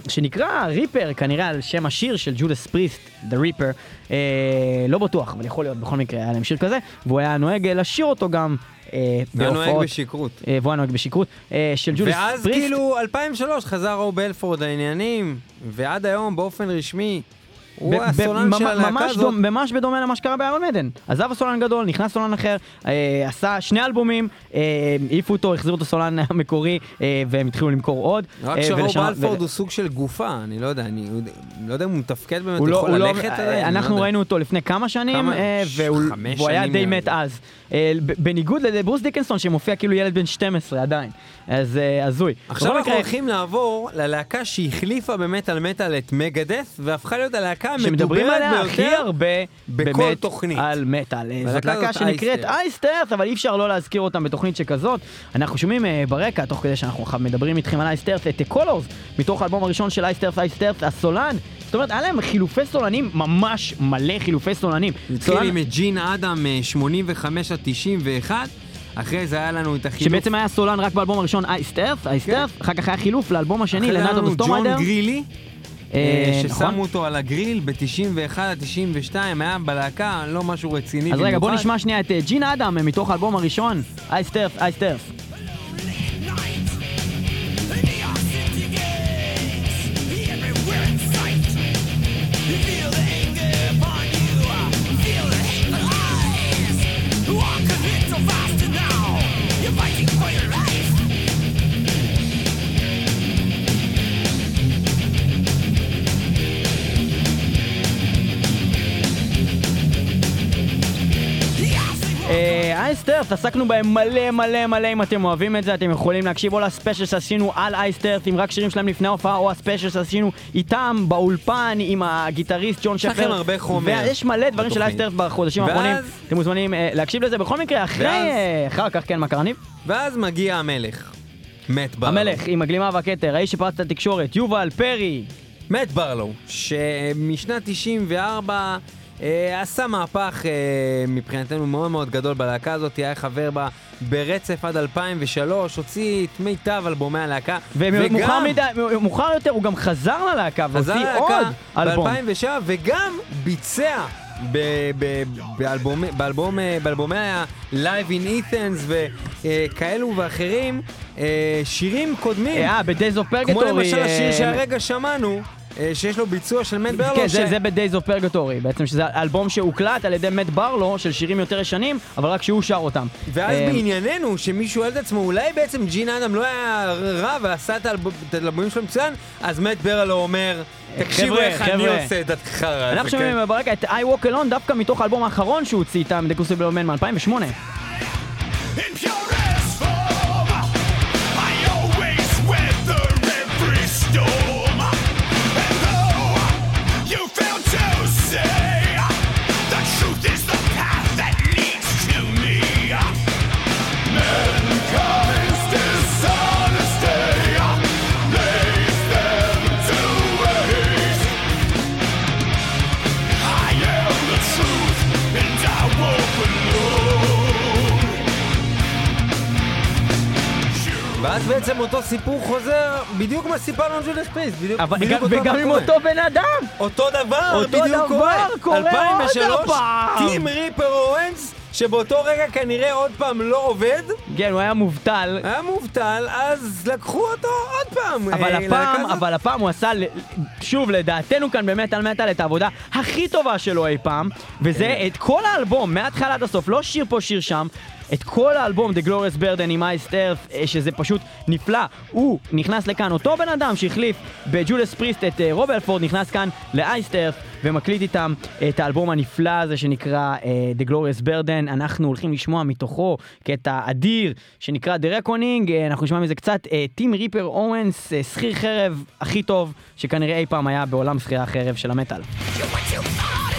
[0.08, 3.74] שנקרא ריפר, כנראה על שם השיר של Judas Priest, The Ripper,
[4.10, 7.66] אה, לא בטוח, אבל יכול להיות בכל מקרה, היה להם שיר כזה, והוא היה נוהג
[7.66, 8.56] אה, לשיר אותו גם
[8.92, 9.84] אה, היה נוהג בהופעות.
[9.84, 10.42] בשכרות.
[10.62, 11.28] והוא נוהג בשכרות,
[11.76, 12.60] של ואז Priest.
[12.60, 15.38] כאילו 2003 חזר רוב הלפורד לעניינים,
[15.70, 17.22] ועד היום באופן רשמי
[17.80, 19.24] הוא ב- ב- הסולן של הלהקה ממש הזאת.
[19.34, 20.88] דומ- ממש בדומה למה שקרה באיירון מדן.
[21.08, 22.56] עזב הסולן גדול, נכנס סולן אחר,
[22.86, 22.92] אה,
[23.28, 24.60] עשה שני אלבומים, אה,
[25.10, 28.24] העיפו אותו, החזירו את הסולן המקורי, אה, והם התחילו למכור עוד.
[28.44, 31.08] רק אה, שרו ולשנות- בלפורד ו- הוא סוג של גופה, אני לא יודע, אני
[31.66, 33.64] לא יודע אם הוא מתפקד באמת, הוא לא, יכול לא, ללכת אה, עדיין.
[33.64, 34.02] אני אנחנו לא יודע.
[34.04, 35.32] ראינו אותו לפני כמה שנים?
[35.32, 37.08] אה, והוא היה די מת.
[37.08, 37.40] אז.
[37.72, 41.10] אה, בניגוד לברוס דיקנסון שמופיע כאילו ילד בן 12 עדיין.
[41.48, 42.34] אז אה, הזוי.
[42.48, 48.42] עכשיו אנחנו הולכים לעבור ללהקה שהחליפה במטאל מטאל את מגדס, והפכה להיות הלהקה שמדברים המדוברת
[48.42, 48.96] עליה הכי ביותר.
[48.96, 49.26] הרבה
[49.68, 50.58] בכל תוכנית.
[50.60, 51.32] על מטאל.
[51.32, 53.12] אה, זאת להקה שנקראת אייסטרס.
[53.12, 55.00] אבל אי אפשר לא להזכיר אותם בתוכנית שכזאת.
[55.34, 59.90] אנחנו שומעים ברקע, תוך כדי שאנחנו מדברים איתכם על אייסטרס, את Colors, מתוך האלבום הראשון
[59.90, 61.36] של אייסטרס, אייסטרס, הסולן.
[61.70, 64.92] זאת אומרת, היה להם חילופי סולנים, ממש מלא חילופי סולנים.
[65.14, 68.48] התחיל עם ג'ין אדם אה, 85 עד 91,
[68.94, 70.04] אחרי זה היה לנו את החילוף.
[70.04, 73.62] שבעצם היה סולן רק באלבום הראשון Iced Earth, Iced Earth, אחר כך היה חילוף לאלבום
[73.62, 74.74] השני, ל-Night of the Stormrider.
[74.74, 75.22] ג'ון גרילי,
[75.94, 76.70] אה, אה, נכון.
[76.70, 81.50] ששמו אותו על הגריל ב-91 עד 92, היה בלהקה, לא משהו רציני אז רגע, בוא.
[81.50, 85.00] נשמע שנייה את אה, ג'ין אדם אה, מתוך האלבום הראשון, Iced Earth, Iced Earth.
[85.10, 85.29] אה,
[112.90, 116.60] אייסטרס, עסקנו בהם מלא מלא מלא, אם אתם אוהבים את זה, אתם יכולים להקשיב או
[116.60, 121.78] לספיישל שעשינו על אייסטרס, עם רק שירים שלהם לפני ההופעה, או הספיישל שעשינו איתם באולפן
[121.80, 123.32] עם הגיטריסט ג'ון יש לכם שפר.
[123.32, 124.82] הרבה חומר ויש מלא דברים של.
[124.82, 127.38] אייסטרס בחודשים האחרונים, אתם מוזמנים אה, להקשיב לזה.
[127.38, 129.56] בכל מקרה, אחרי, אה, אחר כך, כן, מה קרה ניב?
[129.86, 131.12] ואז מגיע המלך,
[131.68, 132.20] מת ברלו.
[132.20, 135.24] המלך עם הגלימה והכתר, האיש שפרץ את התקשורת, יובל פרי.
[135.70, 138.78] מת ברלו, שמשנת 94 אה,
[139.60, 140.50] עשה מהפך אה,
[141.08, 143.68] מבחינתנו מאוד מאוד גדול בלהקה הזאת, היה חבר בה
[144.00, 150.92] ברצף עד 2003, הוציא את מיטב אלבומי הלהקה, ומאוחר יותר הוא גם חזר ללהקה חזר
[150.92, 151.38] והוציא ללהקה
[151.74, 152.06] עוד אלבום.
[152.06, 154.06] ב-2007 וגם ביצע
[156.16, 158.92] באלבומי, באלבום, אה, ה-Live in Ethans
[159.42, 160.82] וכאלו ואחרים,
[161.18, 163.52] אה, שירים קודמים, אה, ב-Days of Purgatory.
[163.52, 165.59] כמו למשל השיר אה, שהרגע שמענו, אה,
[165.94, 169.02] שיש לו ביצוע של מת ברלו, כן, ש- זה, זה ב-Days of Purgatory, בעצם שזה
[169.14, 173.06] אלבום שהוקלט על ידי מת ברלו של שירים יותר ישנים, אבל רק שהוא שר אותם.
[173.32, 177.76] ואז אה, בענייננו, שמישהו שואל את עצמו, אולי בעצם ג'ין אדם לא היה רע ועשה
[177.76, 180.62] את האלב- את האלבומים שלו מצוין, אז מת ברלו אומר,
[180.98, 182.02] תקשיבו חבר'ה, איך אני.
[182.02, 182.92] עושה את החרא הזה.
[182.92, 186.26] אנחנו כן?" שומעים ברקע את I Walk Alone דווקא מתוך האלבום האחרון שהוא הוציא איתם,
[186.30, 187.32] The Crucible Man מ-2008.
[222.10, 225.56] בעצם אותו סיפור חוזר בדיוק מה שסיפרנו על ג'ודס פריסט, בדיוק אבל בדיוק אותו וגם
[225.56, 225.70] עם.
[225.70, 226.66] אותו בן אדם!
[226.80, 228.46] אותו דבר אותו בדיוק דבר קורה.
[228.60, 230.28] קורה עוד 2003, הפעם.
[230.28, 234.02] טים ריפר אורנס, שבאותו רגע כנראה עוד פעם לא עובד,
[234.36, 235.40] כן, הוא היה מובטל.
[235.42, 238.28] היה מובטל, אז לקחו אותו עוד פעם.
[238.28, 239.06] אבל אה, הפעם.
[239.06, 239.90] אבל הפעם הוא עשה,
[240.60, 244.28] שוב, לדעתנו כאן באמת על מטאל את העבודה הכי טובה שלו אי פעם,
[244.62, 247.66] וזה את כל האלבום, מההתחלה עד הסוף, לא שיר פה, שיר שם.
[248.14, 250.14] את כל האלבום, The Glorious Burden עם Earth,
[250.54, 251.78] אה, שזה פשוט נפלא.
[252.10, 254.16] הוא נכנס לכאן, אותו בן אדם שהחליף
[254.50, 258.34] בג'ודס פריסט את אה, רוב אלפורד, נכנס כאן ל-Iced Earth ומקליט איתם
[258.68, 261.68] את האלבום הנפלא הזה שנקרא אה, The Glorious Burden.
[261.68, 266.66] אנחנו הולכים לשמוע מתוכו קטע אדיר שנקרא The Reckoning, אה, אנחנו נשמע מזה קצת.
[266.94, 271.90] טים ריפר אורנס, שכיר חרב הכי טוב שכנראה אי פעם היה בעולם שכירי החרב של
[271.90, 272.20] המטאל.
[272.20, 273.49] You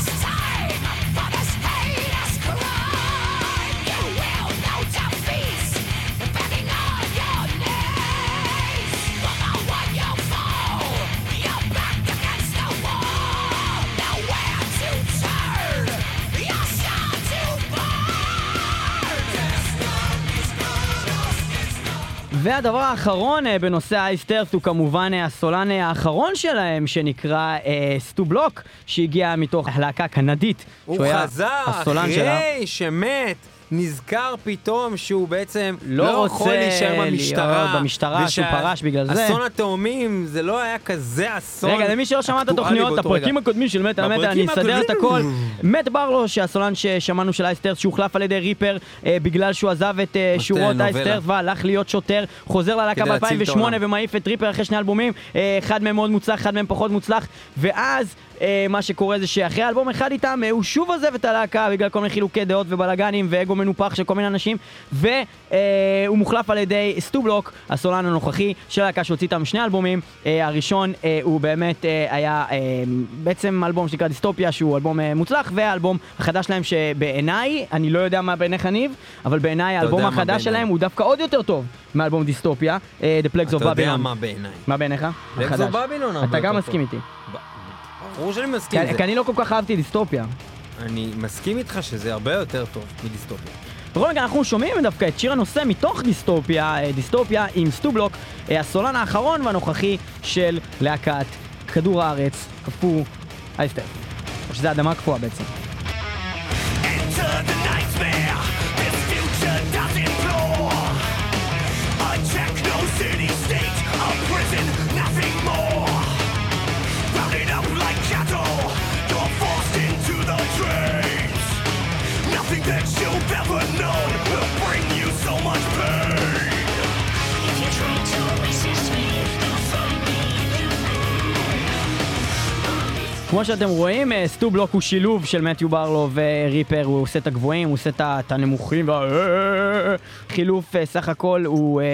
[22.44, 28.26] והדבר האחרון אה, בנושא אייסטרס הוא כמובן אה, הסולן אה, האחרון שלהם, שנקרא אה, סטו
[28.26, 30.66] בלוק, שהגיע מתוך הלהקה הקנדית.
[30.86, 32.38] הוא חזר הסולן שלה.
[32.38, 33.38] אחרי שמת.
[33.72, 37.64] נזכר פתאום שהוא בעצם לא לא, רוצה יכול להישאר במשטרה.
[37.64, 39.26] להיות במשטרה, שהוא פרש בגלל זה.
[39.26, 41.70] אסון התאומים זה לא היה כזה אסון.
[41.70, 43.38] רגע, למי שלא שמע את התוכניות, הפרקים.
[43.38, 45.22] הקודמים של מטה מטה, אני אסדר את הכל.
[45.64, 50.18] מת ברלו, שהסולן ששמענו של אייסטרס, שהוחלף על ידי ריפר אה, בגלל שהוא עזב את
[50.18, 50.82] אה, שורות.
[50.82, 53.78] אייסטרס והלך להיות שוטר, חוזר ללהקה כדי להציל את ב-2008 העולם.
[53.82, 57.28] ומעיף את ריפר אחרי שני אלבומים, אה, אחד מהם מאוד מוצלח, אחד מהם פחות מוצלח,
[57.58, 58.16] ואז...
[58.42, 61.90] אה, מה שקורה זה שאחרי אלבום אחד איתם, אה, הוא שוב עוזב את הלהקה בגלל
[61.90, 64.58] כל מיני חילוקי דעות ובלאגנים ואגו מנופח של כל מיני אנשים,
[64.92, 70.02] והוא מוחלף על ידי סטובלוק, הסולן הנוכחי של הלהקה שהוציא איתם שני אלבומים.
[70.26, 72.58] אה, הראשון אה, הוא באמת אה, היה אה,
[73.24, 78.22] בעצם אלבום שנקרא דיסטופיה, שהוא אלבום אה, מוצלח, והאלבום החדש שלהם שבעיניי, אני לא יודע
[78.22, 78.92] מה בעיניך ניב,
[79.26, 80.44] אבל בעיניי האלבום החדש.
[80.44, 81.66] שלהם הוא דווקא עוד יותר טוב
[81.96, 83.98] מאלבום דיסטופיה, אה, The Plagues of אתה יודע Babylon.
[83.98, 84.52] מה בעיניי.
[84.68, 85.02] מה בעיניך?
[85.38, 85.74] Plagues of החדש.
[85.74, 86.82] Babylon הרבה אתה גם מסכים.
[86.82, 86.98] איתי.
[88.18, 89.04] ברור שאני מסכים כי עם כי זה.
[89.04, 90.26] אני לא כל כך אהבתי דיסטופיה.
[90.80, 93.52] אני מסכים איתך שזה הרבה יותר טוב מדיסטופיה.
[93.92, 98.14] בכל מקרה אנחנו שומעים דווקא את שיר הנושא מתוך דיסטופיה, אה, דיסטופיה עם סטובלוק,
[98.50, 101.26] אה, הסולן האחרון והנוכחי של להקת
[101.74, 102.34] כדור הארץ,
[102.66, 103.04] קפוא
[103.60, 103.82] אייסטר.
[104.50, 105.44] או שזה אדמה קפואה בעצם.
[122.72, 126.12] That you've ever known will bring you so much pain.
[127.50, 129.06] If you try to resist me,
[129.42, 130.20] you'll find me
[133.30, 137.28] כמו שאתם רואים, אה, סטו בלוק הוא שילוב של מתיו ברלו וריפר, הוא עושה את
[137.28, 139.02] הגבוהים, הוא עושה את הנמוכים, וה...
[140.30, 141.82] חילוף אה, סך הכל הוא...
[141.82, 141.88] אה,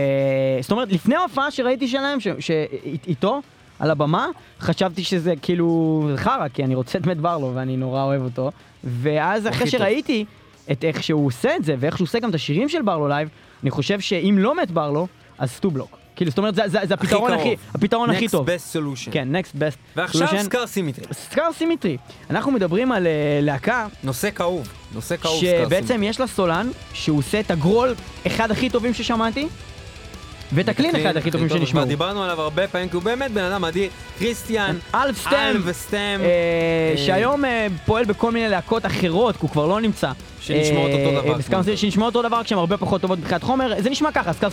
[0.62, 3.42] זאת אומרת, לפני ההופעה שראיתי שלהם, ש- שאיתו,
[3.80, 4.28] על הבמה,
[4.60, 8.52] חשבתי שזה כאילו חרא, כי אני רוצה את מת ברלו ואני נורא אוהב אותו.
[8.84, 10.37] ואז אחרי הכי טוב.
[10.72, 13.30] את איך שהוא עושה את זה, ואיך שהוא עושה גם את השירים של ברלו live,
[13.64, 15.08] אני חושב שאם לא מת ברלו,
[15.38, 15.98] אז סטו בלוק.
[16.16, 17.76] כאילו, זאת אומרת, זה, זה, זה הפתרון הכי, קרוב.
[17.76, 18.48] הפתרון הכי טוב.
[18.48, 19.12] Next best solution.
[19.12, 19.78] כן, next best.
[19.96, 20.42] ועכשיו solution.
[20.44, 21.06] Scar Symmetry.
[21.12, 21.98] Scar Symmetry.
[22.30, 23.12] אנחנו מדברים על אה,
[23.42, 24.68] להקה נושא כאוב.
[24.94, 26.08] נושא כאוב שבעצם Symmetry.
[26.08, 27.96] יש לה סולן שהוא עושה את הגרול
[28.28, 29.48] אחד הכי טובים ששמעתי
[30.54, 31.86] ואת ה-clean אחד הכי טובים טוב, שנשמעו.
[31.86, 33.90] דיברנו עליו הרבה פעמים, כי הוא באמת בן אדם אדיר.
[34.20, 40.12] קריסטיאן, אלבסטם, אה, שהיום אה, פועל בכל מיני להקות אחרות, כי הוא כבר לא נמצא.
[40.48, 43.20] שנשמעות אותו אה, דבר, אה, ב-Scar כמו Symmetry, שנשמעות אותו דבר, כשהן הרבה פחות טובות
[43.20, 43.74] מבחינת חומר.
[43.82, 44.50] זה נשמע ככה, Scar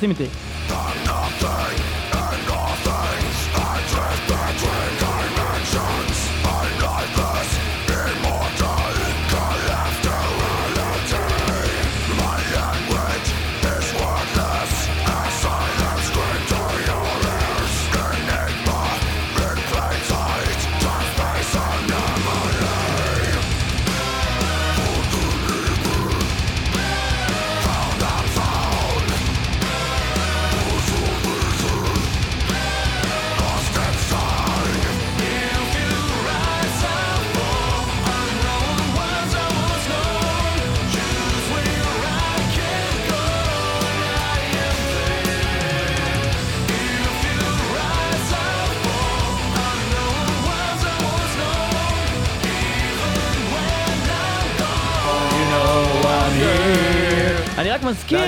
[57.85, 58.21] מזכיר.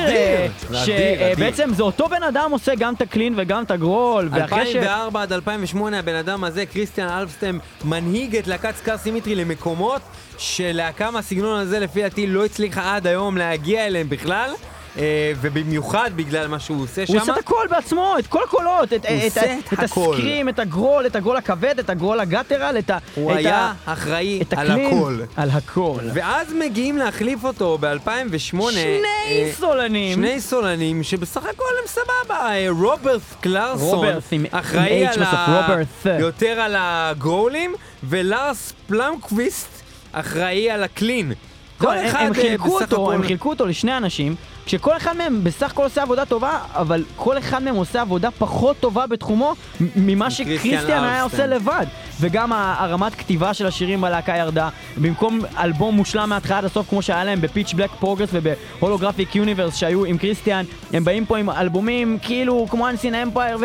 [0.84, 4.76] שבעצם זה אותו בן אדם עושה גם את הקלין וגם את הגרול, ואחרי ש...
[4.76, 10.00] 2004 עד 2008 הבן אדם הזה, קריסטיאן אלפסטם, מנהיג את להקת סקאר סימטרי למקומות
[10.38, 14.50] שלהקה מהסגנון הזה לפי דעתי לא הצליחה עד היום להגיע אליהם בכלל.
[14.98, 17.12] אה, ובמיוחד בגלל מה שהוא עושה שם.
[17.12, 19.78] הוא עושה את הכל בעצמו, את כל הקולות, את, הוא את, עושה את, את.
[19.78, 23.92] הסקרים, את הגרול, את הגרול הכבד, את הגרול הגטרל, את, ה, הוא את, היה ה,
[23.92, 25.20] אחראי את על הכל.
[25.36, 26.00] על הכל.
[26.14, 28.70] ואז מגיעים להחליף אותו ב-2008.
[28.70, 30.14] שני סולנים.
[30.14, 32.48] שני סולנים שבסך הכל הם סבבה.
[32.48, 34.06] אה, רוברט קלרסון,
[34.50, 35.76] אחראי על ה...
[36.18, 37.74] יותר על הגרולים,
[38.04, 39.68] ולארס פלמקוויסט
[40.12, 41.32] אחראי על הקלין.
[41.78, 44.34] כל אחד הם אה, חילקו אותו, הם חילקו אותו לשני אנשים,
[44.66, 48.76] כשכל אחד מהם בסך הכל עושה עבודה טובה, אבל כל אחד מהם עושה עבודה פחות
[48.80, 49.54] טובה בתחומו
[49.96, 51.22] ממה קריסטיאן שקריסטיאן היה.
[51.22, 51.86] עושה לבד.
[52.20, 54.68] וגם הרמת כתיבה של השירים בלהקה ירדה.
[54.96, 60.04] במקום אלבום מושלם מההתחלה עד הסוף, כמו שהיה להם ב-Pitch Black Progress וב-Holographic Universe שהיו
[60.04, 63.64] עם קריסטיאן, הם באים פה עם אלבומים כאילו כמו Unseen Empire ו...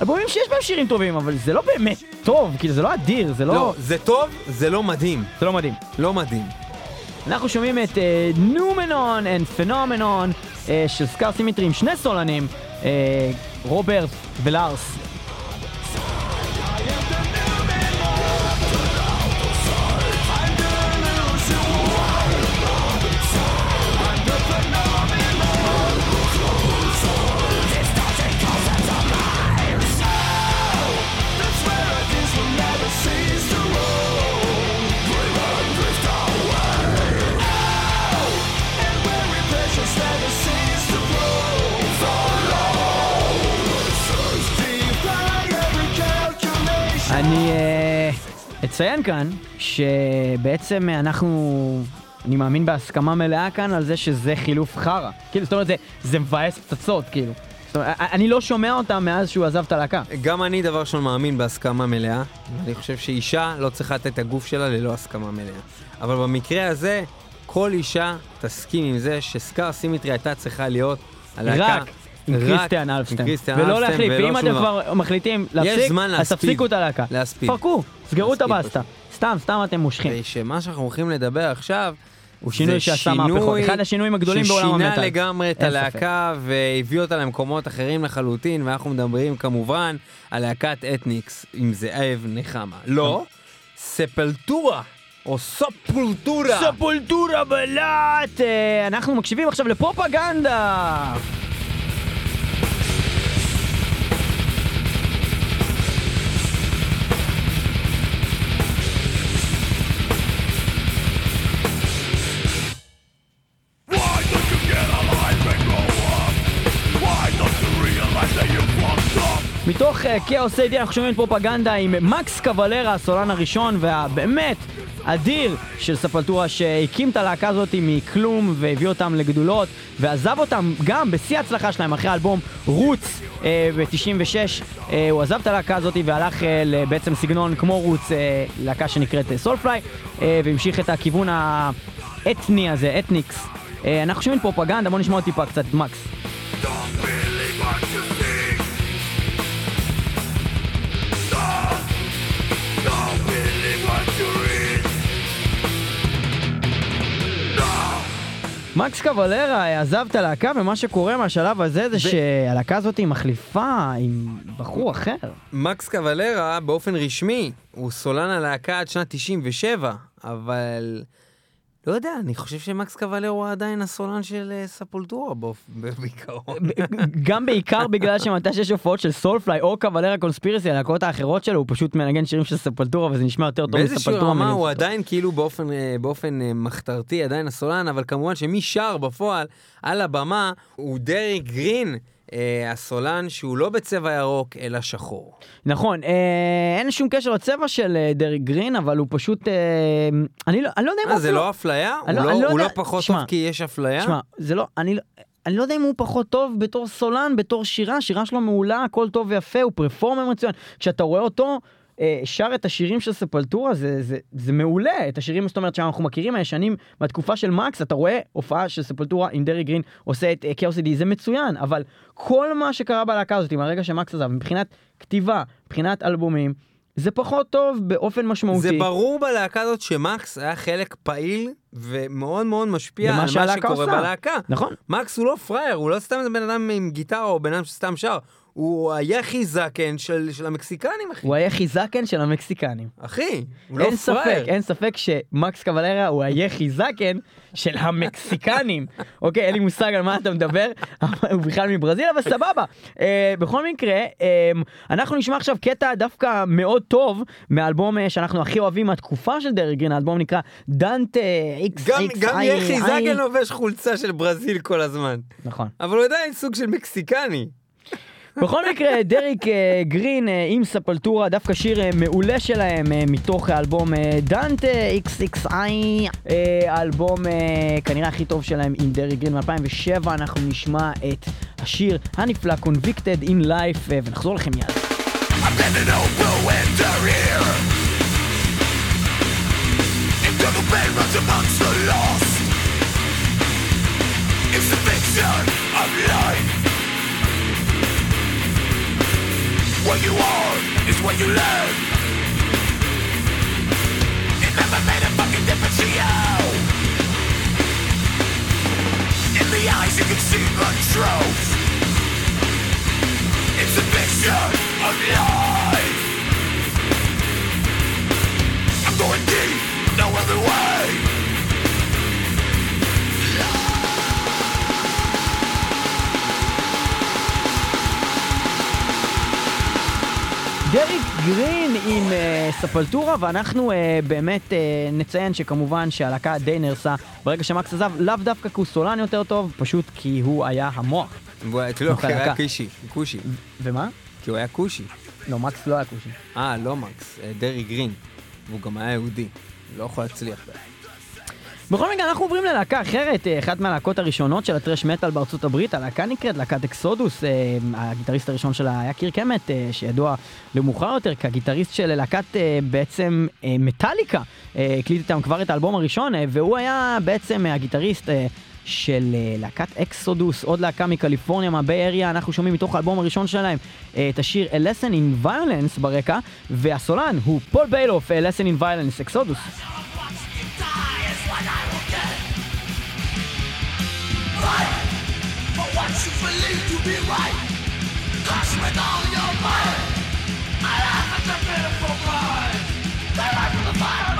[0.00, 3.44] אלבומים שיש בהם שירים טובים, אבל זה לא באמת טוב, כאילו זה לא אדיר, זה
[3.44, 3.54] לא...
[3.54, 5.24] לא, זה טוב, זה לא מדהים.
[5.40, 5.74] זה לא מדהים.
[5.98, 6.71] לא מדהים.
[7.26, 7.98] אנחנו שומעים את
[8.36, 10.30] Noumenon and Phenomenon
[10.68, 12.46] אה, של Scar Symmetry עם שני סולנים,
[12.84, 13.30] אה,
[13.64, 14.10] רוברט
[14.42, 15.11] ולארס.
[47.22, 48.10] אני אה,
[48.64, 51.82] אציין כאן שבעצם אנחנו,
[52.24, 55.10] אני מאמין בהסכמה מלאה כאן על זה שזה חילוף חרא.
[55.30, 57.32] כאילו, זאת אומרת, זה, זה מבאס פצצות, כאילו.
[57.66, 60.02] זאת אומרת, אני לא שומע אותם מאז שהוא עזב את הלהקה.
[60.20, 62.22] גם אני דבר ראשון מאמין בהסכמה מלאה.
[62.64, 65.60] אני חושב שאישה לא צריכה לתת את הגוף שלה ללא הסכמה מלאה.
[66.00, 67.04] אבל במקרה הזה,
[67.46, 70.98] כל אישה תסכים עם זה שסקאר סימטרי הייתה צריכה להיות
[71.36, 71.76] הלהקה...
[71.76, 73.58] רק עם קריסטיאן אלפסטיין.
[73.58, 74.50] ולא להחליף, ואם אתם.
[74.50, 76.32] כבר מחליטים להפסיק, אז.
[76.32, 77.04] תפסיקו את הלהקה.
[77.10, 77.50] להספיד.
[77.50, 78.80] פרקו, סגרו את הבסטה.
[79.14, 80.12] סתם, סתם אתם מושכים.
[80.22, 81.94] שמה שאנחנו הולכים לדבר עכשיו...
[82.42, 83.58] הוא שינוי שעשה מהפכות.
[83.64, 84.90] אחד השינויים הגדולים בעולם המטאל.
[84.90, 85.62] ששינה לגמרי את.
[85.62, 89.96] הלהקה והביא אותה למקומות אחרים לחלוטין, ואנחנו מדברים כמובן
[90.30, 92.76] על להקת אתניקס עם זאב נחמה.
[92.86, 93.24] לא,
[93.76, 94.82] ספלטורה,
[95.26, 95.38] או.
[95.38, 98.40] ספולטורה בלאט!
[98.40, 101.14] אה, אנחנו מקשיבים עכשיו לפרופגנדה!
[119.76, 124.56] מתוך אה, כאוס איי-די אנחנו שומעים פרופגנדה עם מקס קוולרה, הסולן הראשון והבאמת
[125.04, 129.68] אדיר של ספלטורה שהקים את הלהקה הזאת מכלום והביא אותם לגדולות
[130.00, 134.62] ועזב אותם גם בשיא ההצלחה שלהם אחרי האלבום רוץ אה, ב-96.
[134.92, 139.26] אה, הוא עזב את הלהקה הזאת והלך אה, לבעצם סגנון כמו רוץ, אה, להקה שנקראת
[139.36, 139.80] סולפליי
[140.22, 143.46] אה, והמשיך את הכיוון האתני הזה, אתניקס
[143.84, 145.98] אה, אנחנו שומעים פרופגנדה, בוא נשמע עוד טיפה קצת את מקס.
[146.62, 147.31] Don't
[158.76, 163.92] מקס קוולרה אה, עזב את הלהקה, ומה שקורה מהשלב הזה זה שהלהקה הזאת היא מחליפה
[163.98, 165.14] עם בחור אחר.
[165.52, 169.92] מקס קוולרה באופן רשמי הוא סולן הלהקה עד שנת 97,
[170.24, 171.02] אבל
[171.86, 175.34] לא יודע, אני חושב שמקס קוולרה הוא עדיין הסולן של אה, ספולטורה
[175.98, 176.58] בעיקרון.
[177.28, 181.66] גם בעיקר בגלל שמתי שיש הופעות של סולפליי או קוולרה קונספירסי, הלהקות האחרות שלו, הוא
[181.68, 184.30] פשוט מנגן שירים של ספלטורה וזה נשמע יותר טוב באיזושהי מספלטורה.
[184.30, 184.68] רמה הוא.
[184.68, 189.46] עדיין כאילו באופן, אה, באופן אה, מחתרתי עדיין הסולן, אבל כמובן שמי שר בפועל
[189.82, 191.96] על הבמה הוא דרי גרין,
[192.72, 195.38] הסולן שהוא לא בצבע ירוק אלא שחור.
[195.66, 196.08] נכון, אה,
[196.78, 199.48] אין שום קשר לצבע של אה, דריק גרין, אבל הוא פשוט...
[199.48, 199.54] אה,
[200.46, 201.22] אני לא אני לא יודע אם אה, הוא...
[201.22, 201.96] זה לא אפליה?
[202.06, 204.02] אני הוא לא- לא- לא לא פחות טוב כי יש אפליה?
[204.02, 205.02] שמע, זה לא, אני, לא-
[205.46, 209.10] אני לא יודע אם הוא פחות טוב בתור סולן, בתור שירה, שירה שלו מעולה, הכל
[209.10, 210.52] טוב ויפה, הוא פרפורמר מצוין.
[210.78, 211.56] כשאתה רואה אותו אה,
[212.24, 215.08] שר את השירים של ספלטורה, זה, זה, זה מעולה.
[215.08, 219.28] את השירים, זאת אומרת, שאנחנו מכירים הישנים מהתקופה של מקס, אתה רואה הופעה של ספלטורה
[219.32, 221.82] עם דרי גרין עושה את כאוס די, זה מצוין, אבל
[222.14, 224.66] כל מה שקרה בלהקה הזאת, מהרגע שמקס עזב, מבחינת
[225.00, 226.54] כתיבה, מבחינת אלבומים,
[226.96, 228.60] זה פחות טוב באופן משמעותי.
[228.60, 233.86] זה ברור בלהקה הזאת שמקס היה חלק פעיל ומאוד מאוד משפיע על מה שקורה עושה.
[233.86, 234.34] בלהקה.
[234.48, 234.74] נכון.
[234.88, 237.96] מקס הוא לא פראייר, הוא לא סתם בן אדם עם גיטרה או בן אדם שסתם
[237.96, 238.18] שר.
[238.52, 241.26] הוא היחי זקן של, של המקסיקנים, אחי.
[241.26, 242.88] הוא היה חיזקן של המקסיקנים.
[243.00, 244.46] אחי, הוא לא אין ספק, פראייר.
[244.46, 247.18] אין ספק שמקס קוולרה הוא היחי זקן
[247.54, 248.86] של המקסיקנים.
[249.22, 250.70] אוקיי, אין לי מושג על מה אתה מדבר,
[251.30, 252.64] הוא בכלל מברזיל, אבל סבבה.
[253.00, 254.52] אה, בכל מקרה, אה,
[254.90, 259.76] אנחנו נשמע עכשיו קטע דווקא מאוד טוב מהאלבום אה, שאנחנו הכי אוהבים מהתקופה של דריק
[259.76, 261.20] גרין, האלבום נקרא דנטה
[261.58, 262.80] איקס איקס גם יחי.
[262.80, 265.20] זקן לובש חולצה של ברזיל כל הזמן.
[265.44, 265.68] נכון.
[265.80, 267.46] אבל הוא עדיין סוג של מקסיקני.
[268.36, 273.92] בכל מקרה, דריק אה, גרין אה, עם Sepultura, דווקא שיר אה, מעולה שלהם מתוך האלבום
[274.22, 274.68] Dante
[275.06, 275.48] XXI,
[276.68, 277.32] האלבום אה,
[277.84, 281.26] כנראה הכי טוב שלהם עם דריק גרין מ-2007, אנחנו נשמע את
[281.58, 284.50] השיר הנפלא Convicted in Life ונחזור לכם
[290.72, 291.72] bedrooms amongst the
[295.80, 296.71] of life
[299.84, 300.56] What you are
[300.88, 301.74] is what you learn
[304.46, 306.12] It never made a fucking difference to you
[309.40, 311.62] In the eyes you can see the truth.
[313.58, 314.44] It's a picture
[314.86, 316.00] of life.
[318.86, 321.21] I'm going deep, no other way.
[330.72, 334.58] דריק גרין עם אה, ספלטורה, ואנחנו אה, באמת אה,
[334.92, 336.94] נציין שכמובן שהלהקה די נהרסה
[337.24, 341.08] ברגע שמקס עזב, לאו דווקא כי הוא סולן יותר טוב, פשוט כי הוא היה המוח.
[341.44, 342.34] לא, כי הוא היה חלקה.
[342.34, 343.18] קישי, כושי.
[343.62, 343.88] ומה?
[344.24, 344.82] כי הוא היה כושי.
[345.28, 346.08] לא, מקס לא היה כושי.
[346.36, 347.92] אה, לא מקס, דרי גרין.
[348.48, 349.26] והוא גם היה יהודי.
[349.76, 350.46] לא יכול להצליח.
[351.72, 355.74] בכל מקרה, אנחנו עוברים ללהקה אחרת, אה, אחת מהלהקות הראשונות של הטרש מטאל בארצות הברית,
[355.74, 357.30] הלהקה נקראת להקת אקסודוס, אה,
[357.74, 360.14] הגיטריסט הראשון שלה היה קירק אמט, אה, שידוע
[360.54, 362.24] למאוחר יותר כגיטריסט של להקת
[362.70, 364.22] בעצם מטאליקה,
[364.54, 368.08] הקליט איתם כבר את האלבום הראשון, והוא היה בעצם הגיטריסט
[368.64, 373.58] של להקת Exodus, עוד להקה מקליפורניה, מה-Bay Area, אנחנו שומעים מתוך האלבום הראשון שלהם
[373.92, 376.18] את השיר A Lesson in Violence ברקע,
[376.50, 379.38] והסולן הוא פול ביילוף, A Lesson in Violence, Exodus.
[384.42, 387.36] For what you believe to be right,
[388.26, 389.78] crush with all your might.
[390.66, 392.62] I laugh at your pitiful cries.
[393.14, 394.11] They run from the fire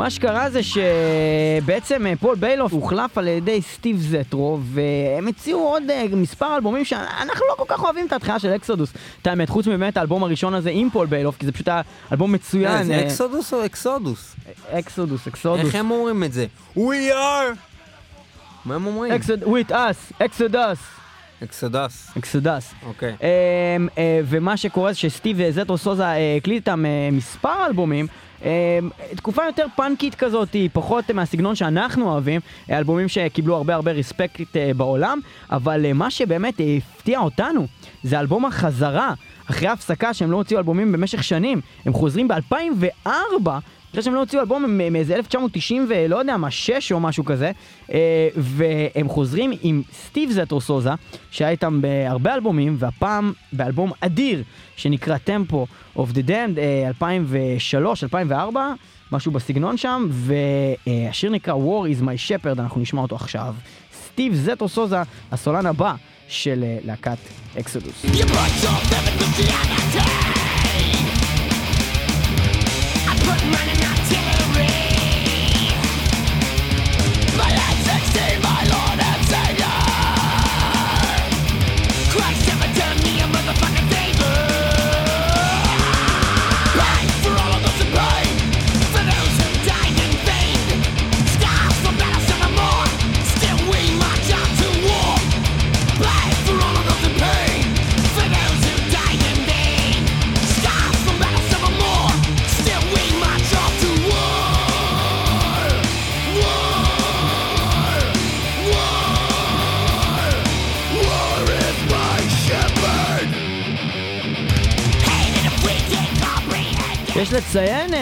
[0.00, 5.82] מה שקרה זה שבעצם אה, פול ביילוף הוחלף על ידי סטיב זטרו והם הציעו עוד
[5.90, 8.92] אה, מספר אלבומים שאנחנו לא כל כך אוהבים את ההתחלה של Exodus.
[9.22, 11.80] את האמת, חוץ מבאמת האלבום הראשון הזה עם פול ביילוף, כי זה פשוט היה
[12.12, 12.76] אלבום מצוין.
[12.76, 14.36] אה, זה Exodus או Exodus?
[14.70, 15.66] Exodus, Exodus.
[15.66, 16.46] איך הם אומרים את זה?
[16.76, 17.56] We are!
[18.64, 19.12] מה הם אומרים?
[19.42, 20.78] with us, Exodus.
[21.42, 22.10] Exodus.
[22.18, 22.74] Exodus.
[22.86, 23.16] אוקיי.
[23.76, 23.88] אמ,
[24.24, 26.04] ומה שקורה זה שסטיב זטרו סוזה
[26.36, 28.06] הקליט איתם מספר אלבומים.
[28.44, 28.78] אה,
[29.16, 34.70] תקופה יותר פאנקית כזאת, היא פחות מהסגנון שאנחנו אוהבים, אלבומים שקיבלו הרבה הרבה רספקט אה,
[34.76, 35.20] בעולם,
[35.50, 37.66] אבל אה, מה שבאמת הפתיע אותנו
[38.02, 39.14] זה אלבום החזרה,
[39.50, 43.48] אחרי הפסקה שהם לא הוציאו אלבומים במשך שנים, הם חוזרים ב-2004
[43.90, 47.50] אחרי שהם לא הוציאו אלבום מאיזה 1990 ולא יודע מה, 6 או משהו כזה,
[47.92, 50.90] אה, והם חוזרים עם סטיב זטרו סוזה,
[51.30, 54.42] שהיה איתם בהרבה אלבומים, והפעם באלבום אדיר
[54.76, 55.66] שנקרא טמפו
[55.96, 58.72] of the Damned, אה, 2003, 2004,
[59.12, 63.54] משהו בסגנון שם, והשיר נקרא War is my shepherd, אנחנו נשמע אותו עכשיו.
[64.04, 65.94] סטיב זטרו סוזה, הסולן הבא
[66.28, 67.18] של אה, להקת
[67.58, 68.04] אקסודוס.
[68.04, 68.24] You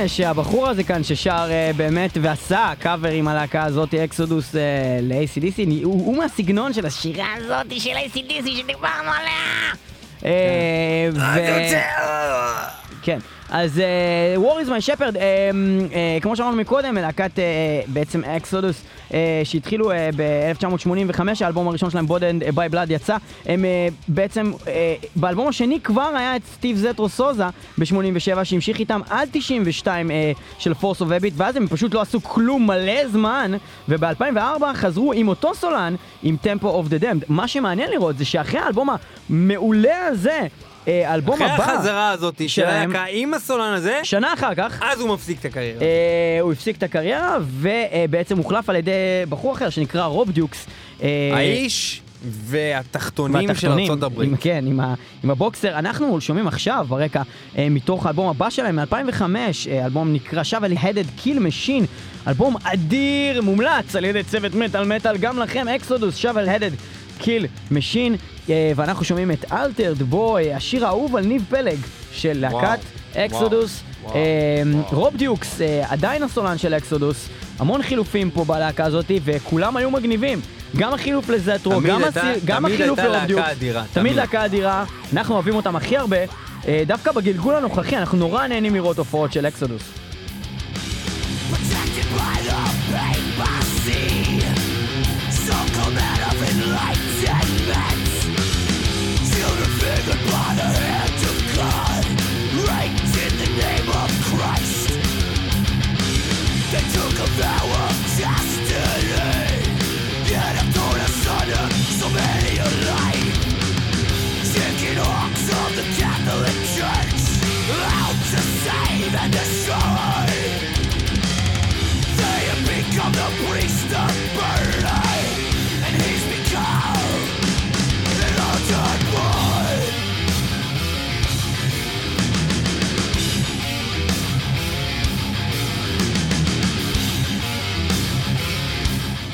[0.09, 4.61] שהבחור הזה כאן ששר אה, באמת ועשה קאבר עם הלהקה הזאת, Exodus אה,
[5.03, 9.73] ל-AC/DC, הוא, הוא מהסגנון של השירה הזאת של AC/DC שדיברנו עליה!
[10.25, 11.79] אה, ו-
[13.03, 13.19] כן,
[13.51, 15.51] אז אה, War is my shepherd, אה,
[15.95, 17.31] אה, כמו שאמרנו מקודם, להקת
[17.87, 18.83] בעצם Exodus,
[19.45, 23.65] שהתחילו אה, ב-1985, האלבום הראשון שלהם, Bonded by Blood יצא, הם
[24.09, 24.53] בעצם,
[25.17, 27.45] באלבום השני כבר היה את סטיב זטרו סוזה
[27.79, 32.23] ב-87, שהמשיך איתם עד 92 אה, של Force of Habit, ואז הם פשוט לא עשו
[32.23, 33.53] כלום מלא זמן,
[33.89, 37.25] וב-2004 חזרו עם אותו סולן, עם Tempo of the Damned.
[37.29, 38.89] מה שמעניין לראות זה שאחרי האלבום
[39.31, 40.47] המעולה הזה,
[40.89, 41.75] אה, האלבום אחרי הבא...
[41.75, 45.81] החזרה הזאת של הלהקה עם הסולן הזה, שנה אחר כך, אז הוא מפסיק את הקריירה.
[45.83, 48.93] אה, הוא הפסיק את הקריירה, ובעצם הוחלף על ידי
[49.29, 50.67] בחור אחר שנקרא רוב דיוקס.
[51.03, 54.31] אה, האיש והתחתונים של והתחתונים, ארצות הברית.
[54.31, 55.79] עם, כן, עם, ה, עם הבוקסר.
[55.79, 57.23] אנחנו שומעים עכשיו ברקע
[57.59, 61.87] אה, מתוך האלבום הבא שלהם מ-2005, אה, אלבום נקרא Shovel Headed Kill Machine,
[62.29, 66.75] אלבום אדיר, מומלץ על ידי צוות מטאל מטאל, גם לכם, Exodus, Shovel Headed
[67.21, 68.17] Kill Machine.
[68.51, 71.79] אה, ואנחנו שומעים את Altered Boy, השיר האהוב על ניב פלג
[72.13, 72.79] של להקת
[73.17, 73.81] Exodus.
[74.15, 74.63] אה.
[74.91, 77.29] רוב דיוקס, אה, עדיין הסולן של Exodus,
[77.59, 80.41] המון חילופים פה בלהקה הזאת, וכולם היו מגניבים.
[80.77, 83.43] גם החילוף לזטרו, גם, הייתה- הסיר, גם תמיד החילוף הייתה לרוב דיוקס.
[83.43, 84.17] להקה אדירה, תמיד תמיד.
[84.17, 86.17] להקה אדירה, אנחנו אוהבים אותם הכי הרבה.
[86.87, 89.83] דווקא בגלגול הנוכחי אנחנו נורא נהנים לראות הופעות של אקסודוס.
[91.51, 92.61] Protected by the
[92.93, 94.41] pain I see
[95.47, 97.08] So come out of enlightenment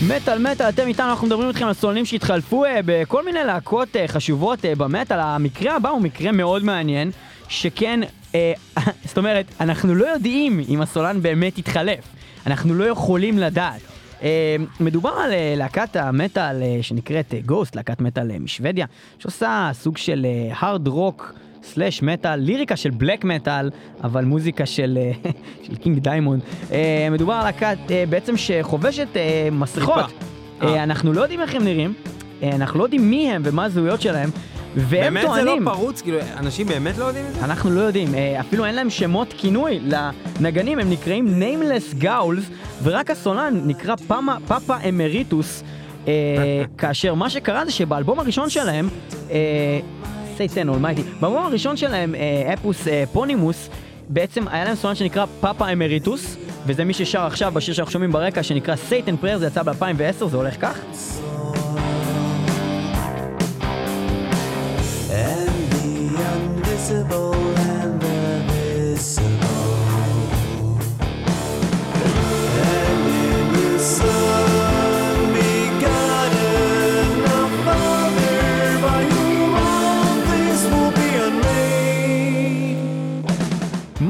[0.08, 4.08] מטאל מטאל, אתם איתנו, אנחנו מדברים איתכם על סולנים שהתחלפו אה, בכל מיני להקות אה,
[4.08, 5.20] חשובות אה, במטאל.
[5.20, 7.10] המקרה הבא הוא מקרה מאוד מעניין,
[7.48, 8.00] שכן,
[8.34, 8.52] אה,
[9.08, 12.04] זאת אומרת, אנחנו לא יודעים אם הסולן באמת התחלף.
[12.46, 13.80] אנחנו לא יכולים לדעת.
[14.22, 18.86] אה, מדובר על אה, להקת המטאל אה, שנקראת Ghost, להקת מטאל אה, משוודיה,
[19.18, 21.34] שעושה סוג של הארד רוק.
[21.64, 23.70] slash מטאל, ליריקה של בלק מטאל,
[24.04, 25.30] אבל מוזיקה של, אה,
[25.66, 26.42] של קינג דיימונד.
[26.72, 29.08] אה, מדובר על להקת אה, בעצם שחובשת
[29.52, 30.12] מסכות.
[30.62, 31.94] אנחנו לא יודעים איך הם נראים,
[32.42, 34.30] אנחנו לא יודעים מי הם ומה הזהויות שלהם,
[34.76, 35.62] והם באמת זה טוענים...
[35.62, 36.02] לא פרוץ?
[36.02, 37.44] כאילו, אנשים באמת לא יודעים את זה?
[37.44, 38.08] אנחנו לא יודעים,
[38.40, 39.80] אפילו אין להם שמות כינוי
[40.40, 42.52] לנגנים, הם נקראים Nameless Ghouls,
[42.82, 45.62] ורק הסולן נקרא פאמה, פאפה אמריטוס,
[46.08, 46.12] אה,
[46.78, 48.88] כאשר מה שקרה זה שבאלבום הראשון שלהם,
[49.30, 49.80] אה,
[50.36, 53.68] Satan Almighty, באלבום הראשון שלהם, אה, אפוס אה, Eponymous,
[54.08, 58.42] בעצם היה להם סולן שנקרא פאפה אמריטוס, וזה מי ששר עכשיו בשיר שאנחנו שומעים ברקע,
[58.42, 60.78] שנקרא Satan Prayer, זה יצא ב-2010, זה הולך כך.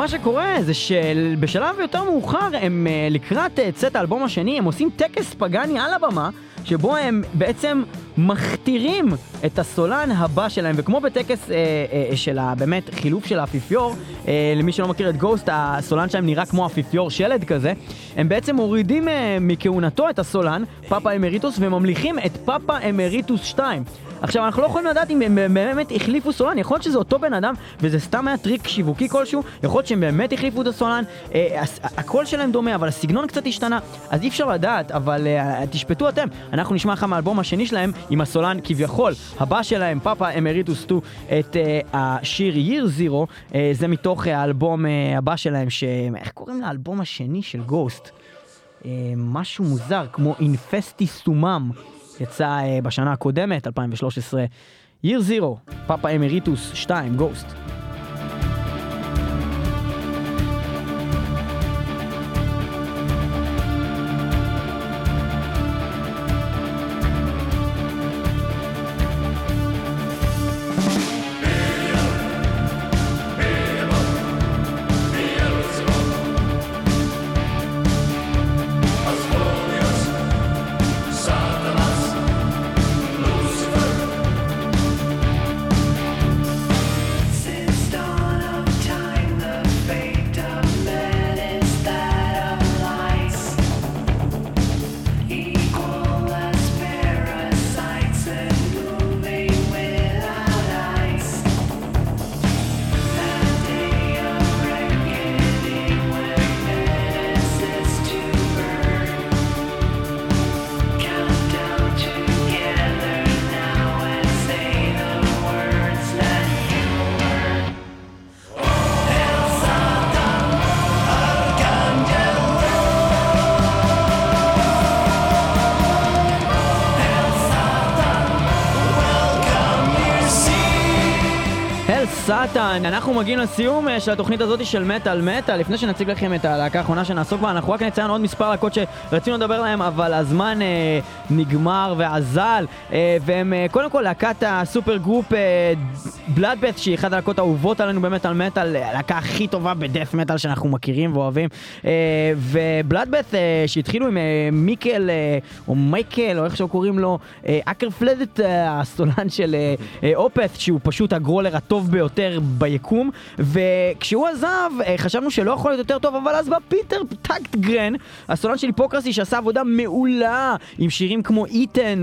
[0.05, 4.91] מה שקורה זה שבשלב יותר מאוחר הם אה, לקראת אה, צאת האלבום השני הם עושים
[4.97, 6.31] טקס פגאני על הבמה
[6.65, 7.83] שבו הם בעצם
[8.19, 9.09] מכתירים
[9.47, 11.57] את הסולן הבא שלהם וכמו בטקס אה,
[12.11, 13.95] אה, של באמת חילוף של האפיפיור
[14.28, 17.73] אה, למי שלא מכיר את גוסט הסולן שלהם נראה כמו אפיפיור שלד כזה
[18.16, 23.85] הם בעצם מורידים אה, מכהונתו את הסולן פאפה אמריטוס וממליכים את פאפה אמריטוס 2
[24.24, 27.35] עכשיו, אנחנו לא יכולים לדעת אם הם באמת החליפו סולן, יכול להיות שזה אותו בן
[27.35, 31.05] אדם, וזה סתם היה טריק שיווקי כלשהו, יכול להיות שהם באמת החליפו את הסולן,
[31.35, 33.78] אה, הקול שלהם דומה, אבל הסגנון קצת השתנה,
[34.11, 36.28] אז אי אפשר לדעת, אבל אה, תשפטו אתם.
[36.53, 41.01] אנחנו נשמע לך מהאלבום השני שלהם, עם הסולן כביכול, הבא שלהם, פאפה אמריטוס 2,
[41.39, 45.85] את אה, השיר Year Zero, אה, זה מתוך אה, האלבום אה, הבא שלהם, ש...
[46.17, 48.11] איך קוראים לאלבום השני של Ghost?
[48.87, 51.71] אה, משהו מוזר, כמו Infestissumam,
[52.21, 54.45] יצא אה, בשנה הקודמת, 2013.
[55.05, 57.47] Year Zero, פאפה אמריטוס 2, גוסט.
[132.55, 132.64] Perfecto.
[132.65, 132.86] סאטן.
[132.86, 135.57] אנחנו מגיעים לסיום אה, של התוכנית הזאת של מטאל מטאל.
[135.57, 139.36] לפני שנציג לכם את הלהקה האחרונה שנעסוק בה, אנחנו רק נציין עוד מספר להקות שרצינו
[139.36, 141.01] לדבר עליהן, אבל הזמן אה,
[141.31, 142.66] נגמר ואזל.
[142.93, 145.33] אה, והם אה, קודם כל להקת ה supergroup
[146.29, 150.69] Bloodbath, שהיא אחת הלהקות האהובות עלינו במטאל מטאל, אה, הלהקה הכי טובה בדת' מטאל שאנחנו
[150.69, 151.49] מכירים ואוהבים.
[151.85, 151.91] אה,
[152.37, 154.23] ו Bloodbath, אה, שהתחילו עם אה,
[154.53, 155.39] מיקל, אה,
[155.69, 160.51] או מייקל, או איך שהוא קוראים לו, אה, אקרפלדט, אה, הסולן של אה, אה, Opeth,
[160.55, 165.99] שהוא פשוט ה growler הטוב ביותר ביקום, וכשהוא עזב, אה, חשבנו שלא יכול להיות יותר
[165.99, 167.93] טוב, אבל אז בא פיטר טקטגרן,
[168.28, 172.03] הסולן של Hypocrisy, שעשה עבודה מעולה עם שירים כמו Eaten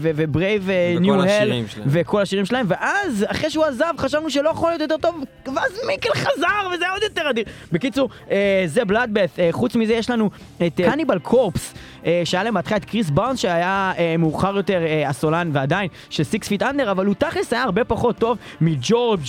[0.00, 0.68] ו Brave
[1.00, 1.52] New Hell.
[1.86, 6.14] וכל השירים שלהם, ואז, אחרי שהוא עזב, חשבנו שלא יכול להיות יותר טוב, ואז מיקל
[6.14, 7.44] חזר, וזה היה עוד יותר אדיר.
[7.72, 10.30] בקיצור, אה, זה Bloodbath, אה, חוץ מזה יש לנו
[10.66, 11.74] את Cannibal Corpse,
[12.24, 16.48] שהיה להם בהתחלה את קריס בארנס, שהיה אה, מאוחר יותר אה, הסולן ועדיין של Six
[16.48, 19.20] Feet Under, אבל הוא תכלס היה הרבה פחות טוב מג'ורג'